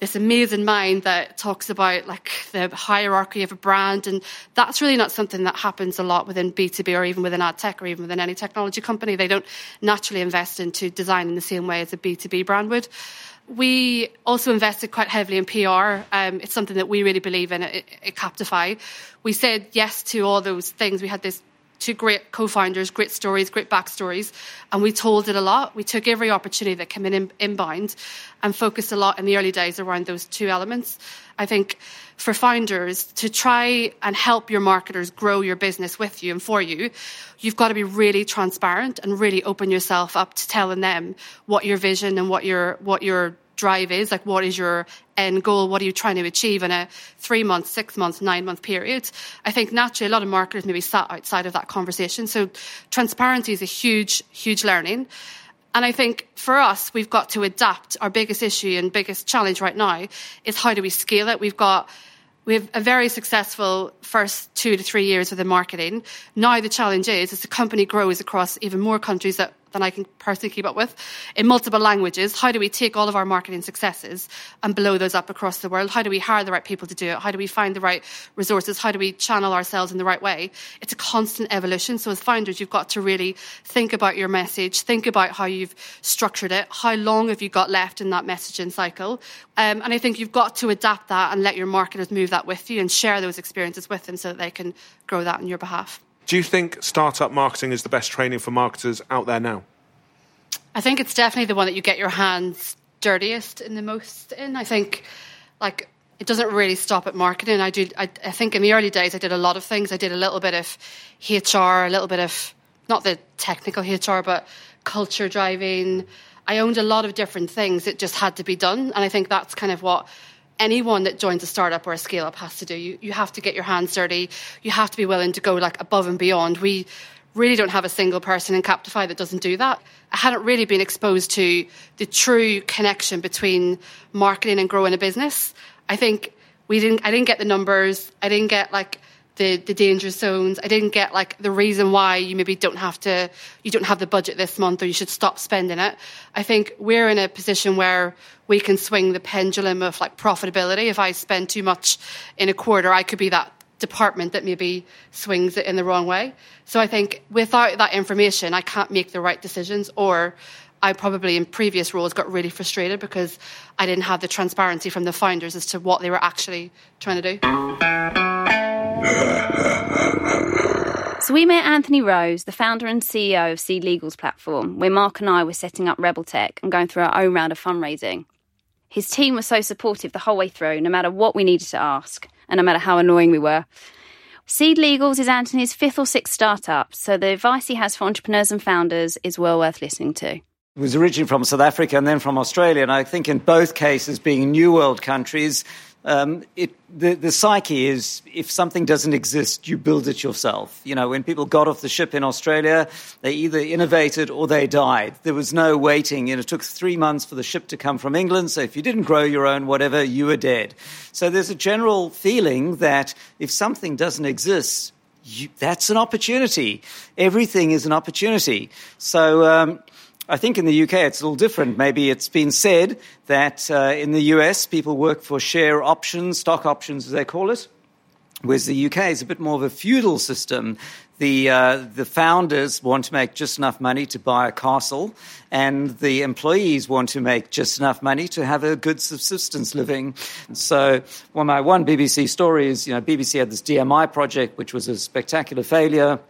this 0.00 0.16
amazing 0.16 0.64
mind 0.64 1.02
that 1.02 1.36
talks 1.36 1.68
about 1.68 2.06
like 2.06 2.30
the 2.52 2.74
hierarchy 2.74 3.42
of 3.42 3.52
a 3.52 3.54
brand. 3.54 4.06
And 4.06 4.22
that's 4.54 4.80
really 4.80 4.96
not 4.96 5.12
something 5.12 5.44
that 5.44 5.56
happens 5.56 5.98
a 5.98 6.02
lot 6.02 6.26
within 6.26 6.52
B2B 6.52 6.98
or 6.98 7.04
even 7.04 7.22
within 7.22 7.42
ad 7.42 7.58
tech 7.58 7.82
or 7.82 7.86
even 7.86 8.04
within 8.04 8.18
any 8.18 8.34
technology 8.34 8.80
company. 8.80 9.14
They 9.14 9.28
don't 9.28 9.44
naturally 9.82 10.22
invest 10.22 10.58
into 10.58 10.88
design 10.90 11.28
in 11.28 11.34
the 11.34 11.42
same 11.42 11.66
way 11.66 11.82
as 11.82 11.92
a 11.92 11.98
B2B 11.98 12.46
brand 12.46 12.70
would. 12.70 12.88
We 13.54 14.10
also 14.24 14.52
invested 14.52 14.92
quite 14.92 15.08
heavily 15.08 15.36
in 15.36 15.44
PR. 15.44 16.04
Um, 16.12 16.40
it's 16.40 16.52
something 16.52 16.76
that 16.76 16.88
we 16.88 17.02
really 17.02 17.18
believe 17.18 17.50
in 17.50 17.64
at, 17.64 17.74
at 17.74 18.14
Captify. 18.14 18.78
We 19.24 19.32
said 19.32 19.66
yes 19.72 20.04
to 20.04 20.20
all 20.20 20.40
those 20.40 20.70
things. 20.70 21.02
We 21.02 21.08
had 21.08 21.20
this 21.20 21.42
two 21.80 21.94
great 21.94 22.30
co-founders, 22.30 22.90
great 22.90 23.10
stories, 23.10 23.50
great 23.50 23.68
backstories, 23.68 24.32
and 24.70 24.82
we 24.82 24.92
told 24.92 25.28
it 25.28 25.34
a 25.34 25.40
lot. 25.40 25.74
We 25.74 25.82
took 25.82 26.06
every 26.06 26.30
opportunity 26.30 26.76
that 26.76 26.88
came 26.88 27.06
in, 27.06 27.14
in 27.14 27.32
inbound 27.40 27.96
and 28.42 28.54
focused 28.54 28.92
a 28.92 28.96
lot 28.96 29.18
in 29.18 29.24
the 29.24 29.36
early 29.36 29.50
days 29.50 29.80
around 29.80 30.06
those 30.06 30.26
two 30.26 30.48
elements. 30.48 30.98
I 31.38 31.46
think 31.46 31.78
for 32.16 32.34
founders 32.34 33.04
to 33.14 33.30
try 33.30 33.92
and 34.02 34.14
help 34.14 34.50
your 34.50 34.60
marketers 34.60 35.10
grow 35.10 35.40
your 35.40 35.56
business 35.56 35.98
with 35.98 36.22
you 36.22 36.32
and 36.32 36.42
for 36.42 36.60
you, 36.60 36.90
you've 37.38 37.56
got 37.56 37.68
to 37.68 37.74
be 37.74 37.84
really 37.84 38.26
transparent 38.26 39.00
and 39.02 39.18
really 39.18 39.42
open 39.42 39.70
yourself 39.70 40.16
up 40.16 40.34
to 40.34 40.46
telling 40.46 40.80
them 40.80 41.16
what 41.46 41.64
your 41.64 41.78
vision 41.78 42.18
and 42.18 42.28
what 42.28 42.44
your 42.44 42.76
what 42.80 43.02
your 43.02 43.36
drive 43.60 43.92
is. 43.92 44.10
Like, 44.10 44.26
what 44.26 44.42
is 44.42 44.56
your 44.56 44.86
end 45.16 45.44
goal? 45.44 45.68
What 45.68 45.82
are 45.82 45.84
you 45.84 45.92
trying 45.92 46.16
to 46.16 46.26
achieve 46.26 46.62
in 46.62 46.70
a 46.70 46.88
three 47.18 47.44
month, 47.44 47.66
six 47.66 47.96
month, 47.96 48.20
nine 48.22 48.44
month 48.44 48.62
period? 48.62 49.10
I 49.44 49.52
think 49.52 49.72
naturally 49.72 50.08
a 50.08 50.12
lot 50.12 50.22
of 50.22 50.28
marketers 50.28 50.64
maybe 50.64 50.80
sat 50.80 51.10
outside 51.10 51.46
of 51.46 51.52
that 51.52 51.68
conversation. 51.68 52.26
So 52.26 52.50
transparency 52.90 53.52
is 53.52 53.62
a 53.62 53.66
huge, 53.66 54.22
huge 54.30 54.64
learning. 54.64 55.06
And 55.74 55.84
I 55.84 55.92
think 55.92 56.28
for 56.34 56.58
us, 56.58 56.92
we've 56.92 57.10
got 57.10 57.30
to 57.30 57.44
adapt. 57.44 57.96
Our 58.00 58.10
biggest 58.10 58.42
issue 58.42 58.76
and 58.78 58.92
biggest 58.92 59.28
challenge 59.28 59.60
right 59.60 59.76
now 59.76 60.08
is 60.44 60.56
how 60.56 60.74
do 60.74 60.82
we 60.82 60.90
scale 60.90 61.28
it? 61.28 61.38
We've 61.38 61.56
got 61.56 61.88
we 62.46 62.54
have 62.54 62.70
a 62.74 62.80
very 62.80 63.08
successful 63.08 63.92
first 64.00 64.52
two 64.54 64.76
to 64.76 64.82
three 64.82 65.04
years 65.04 65.30
within 65.30 65.46
marketing. 65.46 66.02
Now 66.34 66.60
the 66.60 66.68
challenge 66.68 67.06
is 67.06 67.32
as 67.32 67.42
the 67.42 67.48
company 67.48 67.84
grows 67.84 68.20
across 68.20 68.58
even 68.60 68.80
more 68.80 68.98
countries 68.98 69.36
that 69.36 69.52
than 69.72 69.82
I 69.82 69.90
can 69.90 70.04
personally 70.18 70.50
keep 70.50 70.66
up 70.66 70.76
with 70.76 70.94
in 71.36 71.46
multiple 71.46 71.80
languages. 71.80 72.38
How 72.38 72.52
do 72.52 72.58
we 72.58 72.68
take 72.68 72.96
all 72.96 73.08
of 73.08 73.16
our 73.16 73.24
marketing 73.24 73.62
successes 73.62 74.28
and 74.62 74.74
blow 74.74 74.98
those 74.98 75.14
up 75.14 75.30
across 75.30 75.58
the 75.58 75.68
world? 75.68 75.90
How 75.90 76.02
do 76.02 76.10
we 76.10 76.18
hire 76.18 76.44
the 76.44 76.52
right 76.52 76.64
people 76.64 76.88
to 76.88 76.94
do 76.94 77.08
it? 77.08 77.18
How 77.18 77.30
do 77.30 77.38
we 77.38 77.46
find 77.46 77.76
the 77.76 77.80
right 77.80 78.02
resources? 78.36 78.78
How 78.78 78.92
do 78.92 78.98
we 78.98 79.12
channel 79.12 79.52
ourselves 79.52 79.92
in 79.92 79.98
the 79.98 80.04
right 80.04 80.20
way? 80.20 80.50
It's 80.80 80.92
a 80.92 80.96
constant 80.96 81.52
evolution. 81.52 81.98
So 81.98 82.10
as 82.10 82.20
founders, 82.20 82.60
you've 82.60 82.70
got 82.70 82.90
to 82.90 83.00
really 83.00 83.36
think 83.64 83.92
about 83.92 84.16
your 84.16 84.28
message, 84.28 84.82
think 84.82 85.06
about 85.06 85.30
how 85.30 85.46
you've 85.46 85.74
structured 86.02 86.52
it, 86.52 86.66
how 86.70 86.94
long 86.94 87.28
have 87.28 87.42
you 87.42 87.48
got 87.48 87.70
left 87.70 88.00
in 88.00 88.10
that 88.10 88.24
messaging 88.24 88.72
cycle. 88.72 89.20
Um, 89.56 89.82
and 89.82 89.92
I 89.92 89.98
think 89.98 90.18
you've 90.18 90.32
got 90.32 90.56
to 90.56 90.70
adapt 90.70 91.08
that 91.08 91.32
and 91.32 91.42
let 91.42 91.56
your 91.56 91.66
marketers 91.66 92.10
move 92.10 92.30
that 92.30 92.46
with 92.46 92.70
you 92.70 92.80
and 92.80 92.90
share 92.90 93.20
those 93.20 93.38
experiences 93.38 93.88
with 93.88 94.04
them 94.06 94.16
so 94.16 94.28
that 94.28 94.38
they 94.38 94.50
can 94.50 94.74
grow 95.06 95.24
that 95.24 95.40
on 95.40 95.46
your 95.46 95.58
behalf. 95.58 96.00
Do 96.30 96.36
you 96.36 96.44
think 96.44 96.80
startup 96.80 97.32
marketing 97.32 97.72
is 97.72 97.82
the 97.82 97.88
best 97.88 98.12
training 98.12 98.38
for 98.38 98.52
marketers 98.52 99.02
out 99.10 99.26
there 99.26 99.40
now? 99.40 99.64
I 100.76 100.80
think 100.80 101.00
it's 101.00 101.12
definitely 101.12 101.46
the 101.46 101.56
one 101.56 101.66
that 101.66 101.74
you 101.74 101.82
get 101.82 101.98
your 101.98 102.08
hands 102.08 102.76
dirtiest 103.00 103.60
in 103.60 103.74
the 103.74 103.82
most 103.82 104.30
in. 104.30 104.54
I 104.54 104.62
think, 104.62 105.02
like, 105.60 105.88
it 106.20 106.28
doesn't 106.28 106.52
really 106.52 106.76
stop 106.76 107.08
at 107.08 107.16
marketing. 107.16 107.60
I 107.60 107.70
do. 107.70 107.88
I, 107.98 108.08
I, 108.24 108.30
think 108.30 108.54
in 108.54 108.62
the 108.62 108.74
early 108.74 108.90
days, 108.90 109.12
I 109.12 109.18
did 109.18 109.32
a 109.32 109.36
lot 109.36 109.56
of 109.56 109.64
things. 109.64 109.90
I 109.90 109.96
did 109.96 110.12
a 110.12 110.16
little 110.16 110.38
bit 110.38 110.54
of 110.54 110.78
HR, 111.28 111.86
a 111.86 111.90
little 111.90 112.06
bit 112.06 112.20
of 112.20 112.54
not 112.88 113.02
the 113.02 113.18
technical 113.36 113.82
HR, 113.82 114.22
but 114.22 114.46
culture 114.84 115.28
driving. 115.28 116.06
I 116.46 116.58
owned 116.58 116.78
a 116.78 116.84
lot 116.84 117.04
of 117.04 117.14
different 117.14 117.50
things 117.50 117.88
It 117.88 117.98
just 117.98 118.14
had 118.14 118.36
to 118.36 118.44
be 118.44 118.54
done, 118.54 118.92
and 118.94 118.98
I 118.98 119.08
think 119.08 119.28
that's 119.28 119.56
kind 119.56 119.72
of 119.72 119.82
what 119.82 120.06
anyone 120.60 121.04
that 121.04 121.18
joins 121.18 121.42
a 121.42 121.46
startup 121.46 121.86
or 121.86 121.92
a 121.92 121.98
scale 121.98 122.26
up 122.26 122.36
has 122.36 122.58
to 122.58 122.64
do. 122.64 122.76
You 122.76 122.98
you 123.00 123.12
have 123.12 123.32
to 123.32 123.40
get 123.40 123.54
your 123.54 123.64
hands 123.64 123.94
dirty. 123.94 124.30
You 124.62 124.70
have 124.70 124.90
to 124.90 124.96
be 124.96 125.06
willing 125.06 125.32
to 125.32 125.40
go 125.40 125.54
like 125.54 125.80
above 125.80 126.06
and 126.06 126.18
beyond. 126.18 126.58
We 126.58 126.86
really 127.34 127.56
don't 127.56 127.70
have 127.70 127.84
a 127.84 127.88
single 127.88 128.20
person 128.20 128.54
in 128.54 128.62
Captify 128.62 129.08
that 129.08 129.16
doesn't 129.16 129.42
do 129.42 129.56
that. 129.56 129.80
I 130.12 130.16
hadn't 130.16 130.44
really 130.44 130.64
been 130.64 130.80
exposed 130.80 131.30
to 131.32 131.66
the 131.96 132.06
true 132.06 132.60
connection 132.62 133.20
between 133.20 133.78
marketing 134.12 134.58
and 134.58 134.68
growing 134.68 134.94
a 134.94 134.98
business. 134.98 135.54
I 135.88 135.96
think 135.96 136.32
we 136.68 136.78
didn't 136.78 137.00
I 137.04 137.10
didn't 137.10 137.26
get 137.26 137.38
the 137.38 137.44
numbers. 137.44 138.12
I 138.22 138.28
didn't 138.28 138.48
get 138.48 138.72
like 138.72 139.00
the, 139.40 139.56
the 139.56 140.10
zones. 140.10 140.60
I 140.62 140.68
didn't 140.68 140.90
get 140.90 141.14
like 141.14 141.38
the 141.38 141.50
reason 141.50 141.92
why 141.92 142.16
you 142.16 142.36
maybe 142.36 142.54
don't 142.54 142.76
have 142.76 143.00
to 143.00 143.30
you 143.62 143.70
don't 143.70 143.86
have 143.86 143.98
the 143.98 144.06
budget 144.06 144.36
this 144.36 144.58
month 144.58 144.82
or 144.82 144.86
you 144.86 144.92
should 144.92 145.08
stop 145.08 145.38
spending 145.38 145.78
it. 145.78 145.96
I 146.34 146.42
think 146.42 146.74
we're 146.78 147.08
in 147.08 147.18
a 147.18 147.26
position 147.26 147.76
where 147.76 148.14
we 148.48 148.60
can 148.60 148.76
swing 148.76 149.14
the 149.14 149.20
pendulum 149.20 149.82
of 149.82 149.98
like 149.98 150.18
profitability. 150.18 150.90
If 150.90 150.98
I 150.98 151.12
spend 151.12 151.48
too 151.48 151.62
much 151.62 151.96
in 152.36 152.50
a 152.50 152.54
quarter, 152.54 152.92
I 152.92 153.02
could 153.02 153.18
be 153.18 153.30
that 153.30 153.50
department 153.78 154.34
that 154.34 154.44
maybe 154.44 154.84
swings 155.10 155.56
it 155.56 155.64
in 155.64 155.74
the 155.76 155.84
wrong 155.84 156.06
way. 156.06 156.34
So 156.66 156.78
I 156.78 156.86
think 156.86 157.22
without 157.30 157.78
that 157.78 157.94
information, 157.94 158.52
I 158.52 158.60
can't 158.60 158.90
make 158.90 159.12
the 159.12 159.22
right 159.22 159.40
decisions 159.40 159.88
or 159.96 160.34
I 160.82 160.92
probably 160.92 161.38
in 161.38 161.46
previous 161.46 161.94
roles 161.94 162.12
got 162.12 162.30
really 162.30 162.50
frustrated 162.50 163.00
because 163.00 163.38
I 163.78 163.86
didn't 163.86 164.04
have 164.04 164.20
the 164.20 164.28
transparency 164.28 164.90
from 164.90 165.04
the 165.04 165.14
founders 165.14 165.56
as 165.56 165.64
to 165.66 165.80
what 165.80 166.02
they 166.02 166.10
were 166.10 166.22
actually 166.22 166.72
trying 166.98 167.22
to 167.22 167.38
do. 167.38 168.69
So 171.22 171.34
we 171.34 171.46
met 171.46 171.64
Anthony 171.64 172.00
Rose, 172.00 172.44
the 172.44 172.50
founder 172.50 172.86
and 172.86 173.02
CEO 173.02 173.52
of 173.52 173.60
Seed 173.60 173.84
Legal's 173.84 174.16
platform, 174.16 174.78
where 174.78 174.90
Mark 174.90 175.20
and 175.20 175.30
I 175.30 175.44
were 175.44 175.52
setting 175.52 175.88
up 175.88 175.98
Rebel 175.98 176.24
Tech 176.24 176.58
and 176.62 176.72
going 176.72 176.88
through 176.88 177.04
our 177.04 177.22
own 177.22 177.34
round 177.34 177.52
of 177.52 177.60
fundraising. 177.60 178.24
His 178.88 179.08
team 179.08 179.36
was 179.36 179.46
so 179.46 179.60
supportive 179.60 180.10
the 180.10 180.18
whole 180.18 180.36
way 180.36 180.48
through, 180.48 180.80
no 180.80 180.90
matter 180.90 181.10
what 181.10 181.36
we 181.36 181.44
needed 181.44 181.68
to 181.68 181.76
ask 181.76 182.26
and 182.48 182.56
no 182.56 182.64
matter 182.64 182.80
how 182.80 182.98
annoying 182.98 183.30
we 183.30 183.38
were. 183.38 183.64
SeedLegals 184.48 185.20
is 185.20 185.28
Anthony's 185.28 185.72
fifth 185.72 186.00
or 186.00 186.06
sixth 186.06 186.34
startup, 186.34 186.92
so 186.92 187.16
the 187.16 187.28
advice 187.28 187.68
he 187.68 187.76
has 187.76 187.94
for 187.94 188.06
entrepreneurs 188.06 188.50
and 188.50 188.60
founders 188.60 189.16
is 189.22 189.38
well 189.38 189.60
worth 189.60 189.80
listening 189.80 190.12
to. 190.14 190.40
Was 190.74 190.96
originally 190.96 191.28
from 191.28 191.44
South 191.44 191.60
Africa 191.60 191.96
and 191.96 192.06
then 192.06 192.18
from 192.18 192.38
Australia, 192.38 192.82
and 192.82 192.90
I 192.90 193.04
think 193.04 193.28
in 193.28 193.38
both 193.38 193.76
cases, 193.76 194.18
being 194.18 194.50
New 194.50 194.72
World 194.72 195.02
countries, 195.02 195.64
um, 196.04 196.44
it, 196.56 196.74
the, 196.98 197.14
the 197.14 197.30
psyche 197.30 197.86
is 197.86 198.22
if 198.32 198.50
something 198.50 198.86
doesn't 198.86 199.12
exist, 199.12 199.68
you 199.68 199.76
build 199.76 200.08
it 200.08 200.22
yourself. 200.22 200.80
You 200.82 200.94
know, 200.94 201.10
when 201.10 201.22
people 201.22 201.44
got 201.44 201.68
off 201.68 201.82
the 201.82 201.88
ship 201.88 202.14
in 202.14 202.24
Australia, 202.24 202.88
they 203.20 203.32
either 203.32 203.58
innovated 203.58 204.30
or 204.30 204.46
they 204.46 204.66
died. 204.66 205.14
There 205.22 205.34
was 205.34 205.52
no 205.52 205.76
waiting. 205.76 206.26
Know, 206.26 206.38
it 206.38 206.46
took 206.46 206.62
three 206.62 206.96
months 206.96 207.26
for 207.26 207.34
the 207.34 207.42
ship 207.42 207.68
to 207.68 207.76
come 207.76 207.98
from 207.98 208.14
England, 208.14 208.50
so 208.50 208.62
if 208.62 208.76
you 208.76 208.82
didn't 208.82 209.02
grow 209.02 209.22
your 209.22 209.46
own 209.46 209.66
whatever, 209.66 210.02
you 210.02 210.26
were 210.26 210.38
dead. 210.38 210.74
So 211.12 211.28
there's 211.28 211.50
a 211.50 211.54
general 211.54 212.08
feeling 212.08 212.76
that 212.76 213.14
if 213.38 213.50
something 213.50 213.96
doesn't 213.96 214.24
exist, 214.24 214.94
you, 215.24 215.50
that's 215.58 215.90
an 215.90 215.98
opportunity. 215.98 216.80
Everything 217.18 217.72
is 217.72 217.84
an 217.84 217.92
opportunity. 217.92 218.70
So, 218.96 219.44
um, 219.44 219.80
I 220.30 220.36
think 220.36 220.58
in 220.58 220.64
the 220.64 220.82
UK 220.84 220.92
it's 220.92 221.20
a 221.20 221.24
little 221.24 221.34
different. 221.34 221.76
Maybe 221.76 222.08
it's 222.08 222.28
been 222.28 222.52
said 222.52 223.00
that 223.26 223.68
uh, 223.68 223.94
in 223.96 224.12
the 224.12 224.22
US 224.34 224.64
people 224.64 224.96
work 224.96 225.22
for 225.22 225.40
share 225.40 225.82
options, 225.82 226.38
stock 226.38 226.64
options 226.66 227.06
as 227.06 227.12
they 227.12 227.24
call 227.24 227.50
it, 227.50 227.66
whereas 228.42 228.66
the 228.66 228.86
UK 228.86 229.10
is 229.10 229.22
a 229.22 229.26
bit 229.26 229.40
more 229.40 229.56
of 229.56 229.62
a 229.62 229.70
feudal 229.70 230.20
system. 230.20 230.78
The, 231.18 231.50
uh, 231.50 231.84
the 231.96 232.04
founders 232.04 232.80
want 232.80 233.06
to 233.06 233.12
make 233.12 233.34
just 233.34 233.58
enough 233.58 233.80
money 233.80 234.06
to 234.06 234.20
buy 234.20 234.46
a 234.46 234.52
castle, 234.52 235.12
and 235.50 235.98
the 235.98 236.22
employees 236.22 236.88
want 236.88 237.08
to 237.10 237.20
make 237.20 237.50
just 237.50 237.80
enough 237.80 238.00
money 238.00 238.28
to 238.28 238.46
have 238.46 238.62
a 238.62 238.76
good 238.76 239.00
subsistence 239.00 239.74
living. 239.74 240.14
So, 240.52 241.02
well, 241.34 241.44
my 241.44 241.60
one 241.60 241.84
BBC 241.84 242.28
story 242.28 242.68
is, 242.68 242.86
you 242.86 242.94
know, 242.94 243.02
BBC 243.02 243.40
had 243.40 243.50
this 243.50 243.62
DMI 243.62 244.10
project, 244.12 244.56
which 244.56 244.72
was 244.72 244.86
a 244.86 244.96
spectacular 244.96 245.64
failure, 245.64 246.20